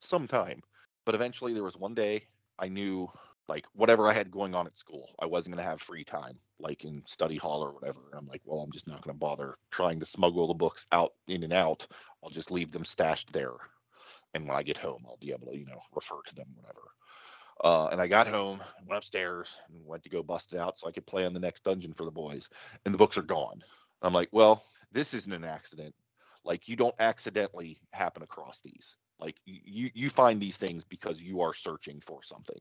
some 0.00 0.26
time. 0.28 0.62
But 1.06 1.14
eventually 1.14 1.52
there 1.54 1.64
was 1.64 1.76
one 1.76 1.94
day 1.94 2.26
i 2.58 2.68
knew 2.68 3.10
like 3.48 3.66
whatever 3.74 4.08
i 4.08 4.12
had 4.12 4.30
going 4.30 4.54
on 4.54 4.66
at 4.66 4.78
school 4.78 5.10
i 5.20 5.26
wasn't 5.26 5.54
going 5.54 5.64
to 5.64 5.70
have 5.70 5.80
free 5.80 6.04
time 6.04 6.38
like 6.58 6.84
in 6.84 7.02
study 7.06 7.36
hall 7.36 7.62
or 7.64 7.72
whatever. 7.72 8.00
And 8.10 8.18
i'm 8.18 8.26
like 8.28 8.42
well 8.44 8.60
i'm 8.60 8.72
just 8.72 8.88
not 8.88 9.02
going 9.02 9.14
to 9.14 9.18
bother 9.18 9.56
trying 9.70 10.00
to 10.00 10.06
smuggle 10.06 10.48
the 10.48 10.54
books 10.54 10.86
out 10.92 11.14
in 11.28 11.42
and 11.44 11.52
out. 11.52 11.86
I'll 12.22 12.30
just 12.30 12.50
leave 12.50 12.70
them 12.72 12.84
stashed 12.84 13.32
there. 13.32 13.54
And 14.34 14.46
when 14.46 14.56
i 14.56 14.62
get 14.62 14.78
home 14.78 15.04
i'll 15.06 15.16
be 15.18 15.32
able 15.32 15.48
to 15.48 15.56
you 15.58 15.66
know 15.66 15.80
refer 15.94 16.20
to 16.26 16.34
them 16.34 16.48
whatever 16.56 16.82
uh, 17.62 17.88
and 17.92 18.00
I 18.00 18.06
got 18.08 18.26
home, 18.26 18.60
went 18.86 18.98
upstairs, 18.98 19.58
and 19.68 19.86
went 19.86 20.04
to 20.04 20.08
go 20.10 20.22
bust 20.22 20.52
it 20.52 20.58
out 20.58 20.78
so 20.78 20.88
I 20.88 20.92
could 20.92 21.06
play 21.06 21.24
on 21.26 21.34
the 21.34 21.40
next 21.40 21.64
dungeon 21.64 21.92
for 21.92 22.04
the 22.04 22.10
boys. 22.10 22.50
And 22.84 22.94
the 22.94 22.98
books 22.98 23.18
are 23.18 23.22
gone. 23.22 23.62
I'm 24.02 24.12
like, 24.12 24.28
well, 24.32 24.64
this 24.92 25.14
isn't 25.14 25.32
an 25.32 25.44
accident. 25.44 25.94
Like 26.44 26.68
you 26.68 26.76
don't 26.76 26.94
accidentally 26.98 27.80
happen 27.92 28.22
across 28.22 28.60
these. 28.60 28.96
Like 29.18 29.36
you 29.44 29.90
you 29.94 30.08
find 30.08 30.40
these 30.40 30.56
things 30.56 30.84
because 30.84 31.20
you 31.20 31.42
are 31.42 31.52
searching 31.52 32.00
for 32.00 32.22
something. 32.22 32.60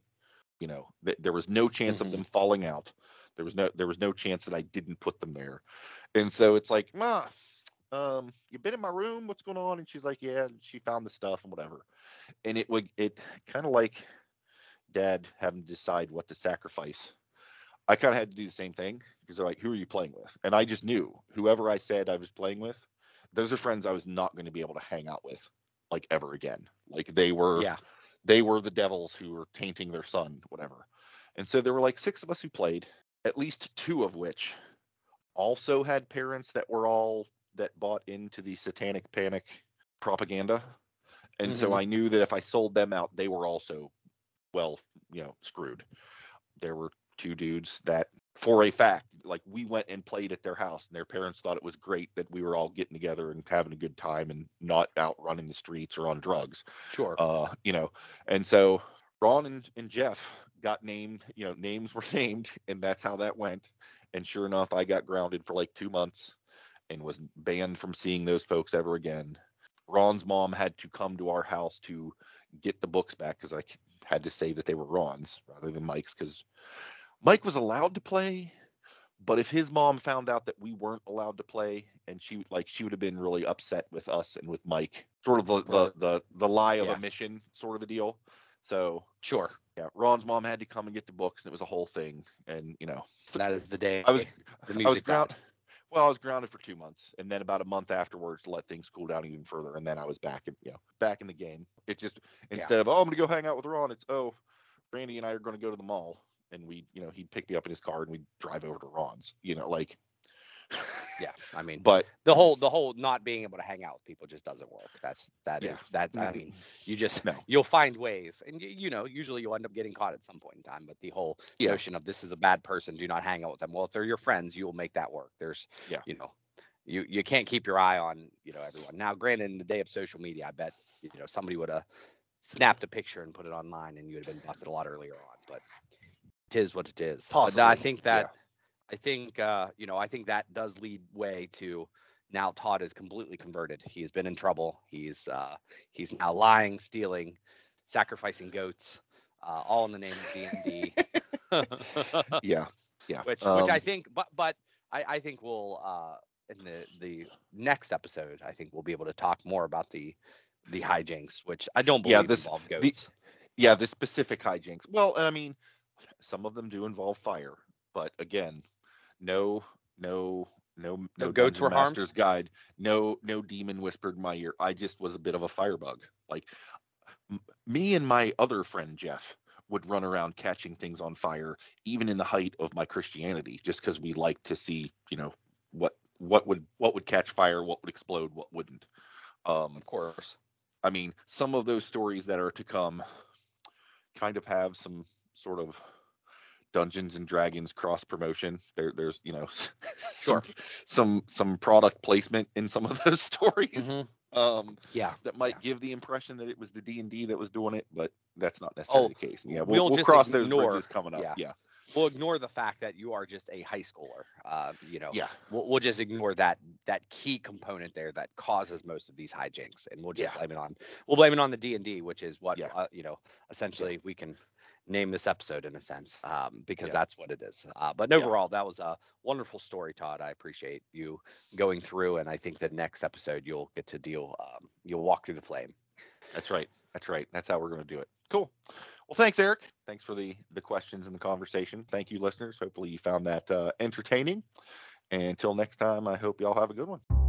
You 0.59 0.67
know, 0.67 0.87
th- 1.05 1.17
there 1.19 1.31
was 1.31 1.47
no 1.47 1.69
chance 1.69 1.99
Mhm. 1.99 2.05
of 2.05 2.11
them 2.11 2.23
falling 2.23 2.65
out. 2.65 2.91
There 3.37 3.45
was 3.45 3.55
no 3.55 3.69
there 3.75 3.87
was 3.87 3.99
no 3.99 4.11
chance 4.11 4.45
that 4.45 4.53
I 4.53 4.61
didn't 4.61 4.99
put 4.99 5.21
them 5.21 5.31
there. 5.31 5.61
And 6.13 6.31
so 6.31 6.55
it's 6.55 6.69
like, 6.69 6.93
ma, 6.93 7.23
um, 7.91 8.33
you 8.51 8.59
been 8.59 8.73
in 8.73 8.81
my 8.81 8.89
room? 8.89 9.27
What's 9.27 9.43
going 9.43 9.57
on? 9.57 9.79
And 9.79 9.87
she's 9.87 10.03
like, 10.03 10.17
yeah. 10.21 10.45
And 10.45 10.57
she 10.61 10.79
found 10.79 11.05
the 11.05 11.09
stuff 11.09 11.43
and 11.43 11.51
whatever. 11.51 11.85
And 12.43 12.57
it 12.57 12.69
would 12.69 12.89
it 12.97 13.17
kind 13.47 13.65
of 13.65 13.71
like 13.71 14.03
dad 14.93 15.27
having 15.37 15.61
to 15.61 15.67
decide 15.67 16.11
what 16.11 16.27
to 16.29 16.35
sacrifice. 16.35 17.13
I 17.87 17.95
kind 17.95 18.13
of 18.13 18.19
had 18.19 18.29
to 18.29 18.35
do 18.35 18.45
the 18.45 18.51
same 18.51 18.73
thing 18.73 19.01
because 19.21 19.37
they're 19.37 19.45
like, 19.45 19.59
who 19.59 19.71
are 19.71 19.75
you 19.75 19.85
playing 19.85 20.13
with? 20.15 20.35
And 20.43 20.53
I 20.55 20.65
just 20.65 20.83
knew 20.83 21.13
whoever 21.33 21.69
I 21.69 21.77
said 21.77 22.09
I 22.09 22.17
was 22.17 22.29
playing 22.29 22.59
with, 22.59 22.79
those 23.33 23.51
are 23.53 23.57
friends 23.57 23.85
I 23.85 23.91
was 23.91 24.07
not 24.07 24.35
going 24.35 24.45
to 24.45 24.51
be 24.51 24.61
able 24.61 24.75
to 24.75 24.85
hang 24.85 25.07
out 25.07 25.23
with 25.23 25.47
like 25.91 26.05
ever 26.11 26.33
again. 26.33 26.67
Like 26.87 27.07
they 27.07 27.31
were, 27.31 27.63
Yeah. 27.63 27.77
they 28.25 28.41
were 28.41 28.61
the 28.61 28.71
devils 28.71 29.15
who 29.15 29.31
were 29.31 29.47
tainting 29.53 29.91
their 29.91 30.03
son, 30.03 30.41
whatever. 30.49 30.85
And 31.35 31.47
so 31.47 31.61
there 31.61 31.73
were 31.73 31.81
like 31.81 31.97
six 31.97 32.23
of 32.23 32.29
us 32.29 32.41
who 32.41 32.49
played, 32.49 32.87
at 33.25 33.37
least 33.37 33.75
two 33.75 34.03
of 34.03 34.15
which 34.15 34.55
also 35.35 35.83
had 35.83 36.09
parents 36.09 36.51
that 36.53 36.69
were 36.69 36.87
all 36.87 37.27
that 37.55 37.77
bought 37.79 38.03
into 38.07 38.41
the 38.41 38.55
satanic 38.55 39.11
panic 39.11 39.45
propaganda. 39.99 40.63
And 41.39 41.55
so 41.55 41.73
Mhm. 41.73 41.73
I 41.73 41.85
knew 41.85 42.09
that 42.09 42.21
if 42.21 42.33
I 42.33 42.39
sold 42.41 42.73
them 42.75 42.93
out, 42.93 43.15
they 43.15 43.27
were 43.27 43.47
also 43.47 43.91
well, 44.53 44.79
you 45.11 45.23
know, 45.23 45.35
screwed. 45.41 45.83
There 46.61 46.75
were 46.75 46.91
two 47.17 47.35
dudes 47.35 47.81
that, 47.85 48.07
for 48.35 48.63
a 48.63 48.71
fact, 48.71 49.05
like 49.23 49.41
we 49.45 49.65
went 49.65 49.87
and 49.89 50.05
played 50.05 50.31
at 50.31 50.43
their 50.43 50.55
house, 50.55 50.87
and 50.87 50.95
their 50.95 51.05
parents 51.05 51.41
thought 51.41 51.57
it 51.57 51.63
was 51.63 51.75
great 51.75 52.09
that 52.15 52.31
we 52.31 52.41
were 52.41 52.55
all 52.55 52.69
getting 52.69 52.95
together 52.95 53.31
and 53.31 53.43
having 53.47 53.73
a 53.73 53.77
good 53.77 53.97
time 53.97 54.29
and 54.29 54.47
not 54.61 54.89
out 54.97 55.15
running 55.19 55.45
the 55.45 55.53
streets 55.53 55.97
or 55.97 56.07
on 56.07 56.19
drugs. 56.19 56.63
Sure. 56.91 57.15
Uh, 57.19 57.47
you 57.63 57.73
know, 57.73 57.91
and 58.27 58.45
so 58.45 58.81
Ron 59.21 59.45
and, 59.45 59.69
and 59.75 59.89
Jeff 59.89 60.33
got 60.61 60.83
named, 60.83 61.23
you 61.35 61.45
know, 61.45 61.53
names 61.57 61.93
were 61.95 62.03
named, 62.13 62.49
and 62.67 62.81
that's 62.81 63.03
how 63.03 63.17
that 63.17 63.37
went. 63.37 63.69
And 64.13 64.25
sure 64.25 64.45
enough, 64.45 64.73
I 64.73 64.85
got 64.85 65.05
grounded 65.05 65.45
for 65.45 65.53
like 65.53 65.73
two 65.75 65.89
months 65.89 66.35
and 66.89 67.03
was 67.03 67.19
banned 67.35 67.77
from 67.77 67.93
seeing 67.93 68.25
those 68.25 68.43
folks 68.43 68.73
ever 68.73 68.95
again. 68.95 69.37
Ron's 69.87 70.25
mom 70.25 70.51
had 70.51 70.77
to 70.79 70.89
come 70.89 71.17
to 71.17 71.29
our 71.29 71.43
house 71.43 71.79
to 71.79 72.13
get 72.61 72.81
the 72.81 72.87
books 72.87 73.15
back 73.15 73.37
because 73.37 73.53
I 73.53 73.61
had 74.09 74.23
to 74.23 74.29
say 74.29 74.53
that 74.53 74.65
they 74.65 74.73
were 74.73 74.85
Ron's 74.85 75.39
rather 75.47 75.69
than 75.69 75.85
Mike's 75.85 76.15
because 76.15 76.43
Mike 77.21 77.45
was 77.45 77.55
allowed 77.55 77.93
to 77.95 78.01
play, 78.01 78.51
but 79.23 79.37
if 79.37 79.49
his 79.49 79.71
mom 79.71 79.97
found 79.99 80.29
out 80.29 80.45
that 80.47 80.59
we 80.59 80.73
weren't 80.73 81.03
allowed 81.07 81.37
to 81.37 81.43
play, 81.43 81.85
and 82.07 82.21
she 82.21 82.43
like 82.49 82.67
she 82.67 82.83
would 82.83 82.91
have 82.93 82.99
been 82.99 83.19
really 83.19 83.45
upset 83.45 83.85
with 83.91 84.09
us 84.09 84.35
and 84.35 84.49
with 84.49 84.65
Mike, 84.65 85.05
sort 85.23 85.39
of 85.39 85.45
the 85.45 85.61
the 85.63 85.93
the, 85.97 86.21
the 86.35 86.47
lie 86.47 86.75
of 86.75 86.87
Yeah. 86.87 86.93
omission 86.93 87.41
sort 87.53 87.75
of 87.75 87.83
a 87.83 87.85
deal. 87.85 88.17
So 88.63 89.03
Sure. 89.21 89.51
yeah, 89.77 89.87
Ron's 89.93 90.25
mom 90.25 90.43
had 90.43 90.59
to 90.59 90.65
come 90.65 90.87
and 90.87 90.93
get 90.93 91.05
the 91.05 91.13
books, 91.13 91.43
and 91.43 91.51
it 91.51 91.53
was 91.53 91.61
a 91.61 91.65
whole 91.65 91.85
thing. 91.85 92.25
And 92.47 92.75
you 92.79 92.87
know, 92.87 93.03
That 93.33 93.51
is 93.51 93.67
the 93.67 93.77
day. 93.77 94.03
I 94.07 94.11
was 94.11 94.25
the 94.67 94.73
I 94.73 94.73
was 94.73 94.77
music 94.77 95.03
ground. 95.03 95.35
Well, 95.91 96.05
I 96.05 96.07
was 96.07 96.19
grounded 96.19 96.51
for 96.51 96.59
two 96.59 96.75
months, 96.75 97.15
and 97.17 97.31
then 97.31 97.41
about 97.41 97.61
a 97.61 97.65
month 97.65 97.89
afterwards 97.89 98.43
to 98.43 98.51
let 98.51 98.67
things 98.67 98.89
cool 98.89 99.07
down 99.07 99.25
even 99.25 99.43
further, 99.43 99.75
and 99.75 99.85
then 99.85 99.97
I 99.97 100.05
was 100.05 100.19
back 100.19 100.43
in, 100.45 100.55
you 100.63 100.71
know, 100.71 100.77
back 100.99 101.21
in 101.21 101.27
the 101.27 101.33
game. 101.33 101.65
It 101.87 101.97
just 101.97 102.19
instead 102.51 102.79
of 102.79 102.87
oh, 102.87 102.97
I'm 103.01 103.05
gonna 103.05 103.15
go 103.15 103.27
hang 103.27 103.47
out 103.47 103.55
with 103.55 103.65
Ron, 103.65 103.91
it's 103.91 104.05
oh, 104.09 104.35
Randy 104.93 105.17
and 105.17 105.25
I 105.25 105.31
are 105.31 105.39
gonna 105.39 105.57
go 105.57 105.71
to 105.71 105.77
the 105.77 105.83
mall, 105.83 106.23
and 106.51 106.67
we, 106.67 106.85
you 106.93 107.01
know, 107.01 107.09
he'd 107.09 107.31
pick 107.31 107.49
me 107.49 107.55
up 107.55 107.65
in 107.65 107.71
his 107.71 107.81
car 107.81 108.03
and 108.03 108.11
we'd 108.11 108.25
drive 108.39 108.65
over 108.65 108.79
to 108.79 108.87
Ron's, 108.87 109.33
you 109.41 109.55
know, 109.55 109.69
like. 109.69 109.97
Yeah. 111.21 111.31
I 111.55 111.61
mean, 111.61 111.81
But 111.83 112.05
the 112.23 112.33
whole 112.33 112.55
the 112.55 112.69
whole 112.69 112.93
not 112.93 113.23
being 113.23 113.43
able 113.43 113.57
to 113.57 113.63
hang 113.63 113.83
out 113.83 113.93
with 113.95 114.05
people 114.05 114.27
just 114.27 114.45
doesn't 114.45 114.71
work. 114.71 114.89
That's 115.01 115.31
that 115.45 115.63
is 115.63 115.85
Yeah. 115.91 116.07
that. 116.07 116.21
I 116.21 116.25
mm-hmm. 116.27 116.37
mean, 116.37 116.53
you 116.85 116.95
just 116.95 117.23
No. 117.25 117.35
you'll 117.47 117.63
find 117.63 117.95
ways, 117.97 118.41
and 118.45 118.61
you, 118.61 118.69
you 118.69 118.89
know, 118.89 119.05
usually 119.05 119.41
you'll 119.41 119.55
end 119.55 119.65
up 119.65 119.73
getting 119.73 119.93
caught 119.93 120.13
at 120.13 120.23
some 120.23 120.39
point 120.39 120.57
in 120.57 120.63
time. 120.63 120.85
But 120.87 120.97
the 121.01 121.09
whole 121.09 121.37
Yeah. 121.59 121.71
notion 121.71 121.95
of 121.95 122.05
this 122.05 122.23
is 122.23 122.31
a 122.31 122.37
bad 122.37 122.63
person, 122.63 122.95
do 122.95 123.07
not 123.07 123.23
hang 123.23 123.43
out 123.43 123.51
with 123.51 123.59
them. 123.59 123.71
Well, 123.71 123.85
if 123.85 123.91
they're 123.91 124.03
your 124.03 124.17
friends, 124.17 124.55
you 124.55 124.65
will 124.65 124.73
make 124.73 124.93
that 124.93 125.11
work. 125.11 125.31
There's, 125.39 125.67
Yeah. 125.89 126.01
you 126.05 126.15
know, 126.15 126.31
you 126.85 127.05
you 127.07 127.23
can't 127.23 127.47
keep 127.47 127.67
your 127.67 127.79
eye 127.79 127.99
on 127.99 128.29
you 128.43 128.53
know 128.53 128.61
everyone. 128.61 128.97
Now, 128.97 129.13
granted, 129.15 129.51
in 129.51 129.57
the 129.57 129.63
day 129.63 129.79
of 129.79 129.89
social 129.89 130.19
media, 130.19 130.47
I 130.47 130.51
bet 130.51 130.73
you 131.01 131.19
know 131.19 131.25
somebody 131.27 131.55
would 131.55 131.69
have 131.69 131.83
snapped 132.41 132.83
a 132.83 132.87
picture 132.87 133.21
and 133.21 133.33
put 133.33 133.45
it 133.45 133.51
online, 133.51 133.97
and 133.97 134.09
you 134.09 134.15
would 134.17 134.25
have 134.25 134.35
been 134.35 134.43
busted 134.45 134.67
a 134.67 134.71
lot 134.71 134.87
earlier 134.87 135.13
on. 135.13 135.37
But 135.47 135.61
it 136.51 136.59
is 136.59 136.73
what 136.73 136.89
it 136.89 136.99
is. 137.01 137.29
But 137.31 137.57
I 137.59 137.75
think 137.75 138.03
that 138.03 138.31
I 138.91 138.95
think 138.95 139.39
uh, 139.39 139.67
you 139.77 139.87
know 139.87 139.97
I 139.97 140.07
think 140.07 140.27
that 140.27 140.51
does 140.53 140.79
lead 140.79 141.01
way 141.13 141.49
to 141.53 141.87
now 142.31 142.53
Todd 142.55 142.81
is 142.81 142.93
completely 142.93 143.37
converted. 143.37 143.81
He's 143.85 144.11
been 144.11 144.25
in 144.27 144.35
trouble. 144.35 144.79
He's 144.87 145.27
uh, 145.27 145.55
he's 145.91 146.13
now 146.13 146.33
lying, 146.33 146.79
stealing, 146.79 147.37
sacrificing 147.87 148.49
goats, 148.49 149.01
uh, 149.45 149.61
all 149.67 149.85
in 149.85 149.91
the 149.91 149.99
name 149.99 150.13
of 150.13 150.33
D 150.33 150.47
and 150.51 150.63
D. 150.63 150.93
Yeah. 152.43 152.65
Yeah. 153.07 153.23
which 153.23 153.43
Um, 153.43 153.61
which 153.61 153.71
I 153.71 153.79
think 153.79 154.07
but 154.13 154.27
but 154.35 154.55
I, 154.91 155.03
I 155.07 155.19
think 155.19 155.41
we'll 155.41 155.81
uh 155.83 156.15
in 156.49 156.63
the 156.63 156.85
the 156.99 157.25
next 157.53 157.91
episode 157.91 158.39
I 158.45 158.51
think 158.51 158.69
we'll 158.71 158.83
be 158.83 158.91
able 158.91 159.05
to 159.07 159.13
talk 159.13 159.39
more 159.43 159.63
about 159.63 159.89
the 159.89 160.13
the 160.69 160.81
hijinks 160.81 161.41
which 161.45 161.67
I 161.75 161.81
don't 161.81 162.03
believe 162.03 162.17
Yeah, 162.17 162.23
this- 162.23 162.45
involve 162.45 162.67
the- 162.67 162.75
goats. 162.81 163.09
yeah, 163.57 163.73
the 163.75 163.87
specific 163.87 164.41
hijinks. 164.41 164.85
Well, 164.87 165.15
and 165.15 165.25
I 165.25 165.31
mean, 165.31 165.55
some 166.19 166.45
of 166.45 166.53
them 166.53 166.69
do 166.69 166.85
involve 166.85 167.17
fire, 167.17 167.55
but 167.95 168.11
again, 168.19 168.61
no, 169.19 169.63
no, 169.97 170.49
no, 170.77 171.07
no, 171.17 171.27
No 171.27 171.31
goats 171.31 171.61
were 171.61 171.69
harmed? 171.69 171.99
Master's 171.99 172.11
Guide. 172.11 172.49
No, 172.77 173.17
no 173.23 173.41
demon 173.41 173.81
whispered 173.81 174.15
in 174.15 174.21
my 174.21 174.35
ear. 174.35 174.53
I 174.59 174.73
just 174.73 174.99
was 174.99 175.15
a 175.15 175.19
bit 175.19 175.35
of 175.35 175.43
a 175.43 175.49
firebug. 175.49 176.05
Like 176.29 176.45
m- 177.31 177.41
me 177.67 177.95
and 177.95 178.07
my 178.07 178.33
other 178.39 178.63
friend 178.63 178.97
Jeff 178.97 179.37
would 179.69 179.89
run 179.89 180.03
around 180.03 180.35
catching 180.35 180.75
things 180.75 181.01
on 181.01 181.15
fire, 181.15 181.57
even 181.85 182.09
in 182.09 182.17
the 182.17 182.23
height 182.23 182.55
of 182.59 182.73
my 182.73 182.85
Christianity, 182.85 183.59
just 183.63 183.81
because 183.81 183.99
we 183.99 184.13
like 184.13 184.41
to 184.43 184.55
see, 184.55 184.91
you 185.09 185.17
know, 185.17 185.33
what 185.71 185.95
what 186.19 186.47
would 186.47 186.65
what 186.77 186.93
would 186.95 187.05
catch 187.05 187.31
fire, 187.31 187.63
what 187.63 187.81
would 187.83 187.89
explode, 187.89 188.33
what 188.33 188.51
wouldn't. 188.53 188.85
Um, 189.45 189.77
of 189.77 189.85
course. 189.85 190.37
I 190.83 190.89
mean, 190.89 191.13
some 191.27 191.55
of 191.55 191.65
those 191.65 191.85
stories 191.85 192.25
that 192.27 192.39
are 192.39 192.51
to 192.53 192.63
come 192.63 193.03
kind 194.15 194.37
of 194.37 194.45
have 194.45 194.75
some 194.75 195.05
sort 195.33 195.59
of 195.59 195.81
Dungeons 196.73 197.15
and 197.15 197.27
Dragons 197.27 197.73
cross 197.73 198.03
promotion. 198.03 198.59
There, 198.75 198.91
there's 198.95 199.19
you 199.23 199.33
know 199.33 199.47
some, 200.11 200.41
some 200.85 201.23
some 201.27 201.57
product 201.57 202.01
placement 202.01 202.47
in 202.55 202.69
some 202.69 202.85
of 202.85 203.03
those 203.03 203.21
stories 203.31 203.89
um, 204.33 204.77
Yeah. 204.93 205.13
that 205.23 205.37
might 205.37 205.55
Yeah. 205.61 205.71
give 205.71 205.79
the 205.81 205.91
impression 205.91 206.37
that 206.37 206.49
it 206.49 206.59
was 206.59 206.71
the 206.71 206.81
D 206.81 206.99
and 206.99 207.09
D 207.09 207.25
that 207.27 207.37
was 207.37 207.49
doing 207.49 207.73
it, 207.75 207.87
but 207.93 208.11
that's 208.37 208.61
not 208.61 208.75
necessarily 208.77 209.15
Oh, 209.15 209.19
the 209.19 209.27
case. 209.27 209.45
Yeah, 209.47 209.61
we'll 209.61 209.85
we'll, 209.85 209.89
we'll 209.95 210.03
cross 210.03 210.29
those 210.29 210.45
ignore- 210.45 210.71
bridges 210.71 210.87
coming 210.87 211.13
up. 211.13 211.21
yeah. 211.21 211.33
Yeah, 211.37 211.51
We'll 211.95 212.05
ignore 212.05 212.37
the 212.37 212.47
fact 212.47 212.81
that 212.81 212.95
you 212.95 213.13
are 213.13 213.25
just 213.25 213.49
a 213.51 213.61
high 213.63 213.79
schooler. 213.81 214.21
Uh, 214.45 214.73
you 214.91 214.99
know, 214.99 215.09
yeah, 215.11 215.25
we'll, 215.49 215.67
we'll 215.67 215.79
just 215.79 215.99
ignore 215.99 216.35
that 216.35 216.59
that 216.85 217.01
key 217.09 217.39
component 217.39 217.95
there 217.95 218.11
that 218.11 218.29
causes 218.35 218.85
most 218.85 219.09
of 219.09 219.15
these 219.15 219.31
hijinks, 219.33 219.87
and 219.91 220.03
we'll 220.03 220.13
just 220.13 220.31
Yeah. 220.31 220.37
blame 220.37 220.51
it 220.51 220.57
on 220.57 220.75
we'll 221.07 221.17
blame 221.17 221.33
it 221.33 221.39
on 221.39 221.49
the 221.49 221.57
D 221.57 221.73
and 221.73 221.83
D, 221.83 222.01
which 222.03 222.21
is 222.21 222.39
what 222.39 222.59
Yeah. 222.59 222.67
uh, 222.75 222.87
you 222.91 223.01
know 223.01 223.17
essentially 223.49 223.99
we 224.03 224.13
can 224.13 224.37
name 224.89 225.11
this 225.11 225.27
episode 225.27 225.65
in 225.65 225.75
a 225.75 225.81
sense 225.81 226.19
um, 226.23 226.63
because 226.65 226.87
Yeah. 226.87 226.93
that's 226.93 227.17
what 227.17 227.31
it 227.31 227.41
is. 227.41 227.65
Uh, 227.75 227.93
but 227.93 228.09
Yeah. 228.09 228.17
overall, 228.17 228.47
that 228.49 228.65
was 228.65 228.79
a 228.79 228.97
wonderful 229.23 229.59
story, 229.59 229.93
Todd. 229.93 230.21
I 230.21 230.31
appreciate 230.31 230.83
you 230.91 231.19
going 231.55 231.79
through, 231.79 232.17
and 232.17 232.29
I 232.29 232.37
think 232.37 232.59
the 232.59 232.69
next 232.69 233.03
episode 233.03 233.43
you'll 233.45 233.71
get 233.75 233.87
to 233.87 233.99
deal 233.99 234.35
um, 234.39 234.69
you'll 234.83 235.03
walk 235.03 235.25
through 235.25 235.35
the 235.35 235.41
flame. 235.41 235.73
that's 236.33 236.49
right. 236.49 236.69
That's 236.93 237.07
right. 237.07 237.27
That's 237.31 237.47
how 237.47 237.59
we're 237.59 237.69
going 237.69 237.81
to 237.81 237.87
do 237.87 237.99
it. 237.99 238.09
Cool. 238.29 238.51
Well, 239.07 239.15
thanks, 239.15 239.39
Eric. 239.39 239.61
Thanks 239.87 240.03
for 240.03 240.15
the 240.15 240.35
the 240.51 240.61
questions 240.61 241.05
and 241.07 241.15
the 241.15 241.19
conversation. 241.19 241.83
Thank 241.87 242.11
you, 242.11 242.19
listeners. 242.19 242.57
Hopefully, 242.59 242.89
you 242.89 242.97
found 242.97 243.25
that 243.27 243.49
uh, 243.51 243.71
entertaining. 243.79 244.43
And 245.11 245.23
until 245.23 245.55
next 245.55 245.77
time, 245.77 246.07
I 246.07 246.17
hope 246.17 246.39
y'all 246.41 246.59
have 246.59 246.69
a 246.69 246.73
good 246.75 246.87
one. 246.87 247.28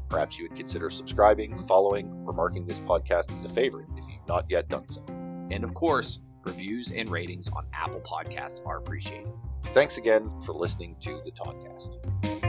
Perhaps 0.11 0.37
you 0.37 0.43
would 0.43 0.57
consider 0.57 0.89
subscribing, 0.89 1.57
following, 1.57 2.11
or 2.27 2.33
marking 2.33 2.67
this 2.67 2.81
podcast 2.81 3.31
as 3.31 3.45
a 3.45 3.49
favorite 3.49 3.87
if 3.95 4.05
you've 4.09 4.27
not 4.27 4.45
yet 4.49 4.67
done 4.67 4.87
so. 4.89 5.01
And 5.07 5.63
of 5.63 5.73
course, 5.73 6.19
reviews 6.43 6.91
and 6.91 7.09
ratings 7.09 7.47
on 7.47 7.65
Apple 7.71 8.01
Podcast 8.01 8.61
are 8.65 8.77
appreciated. 8.77 9.31
Thanks 9.73 9.97
again 9.97 10.29
for 10.41 10.51
listening 10.51 10.97
to 10.99 11.21
the 11.23 11.31
Toddcast. 11.31 12.40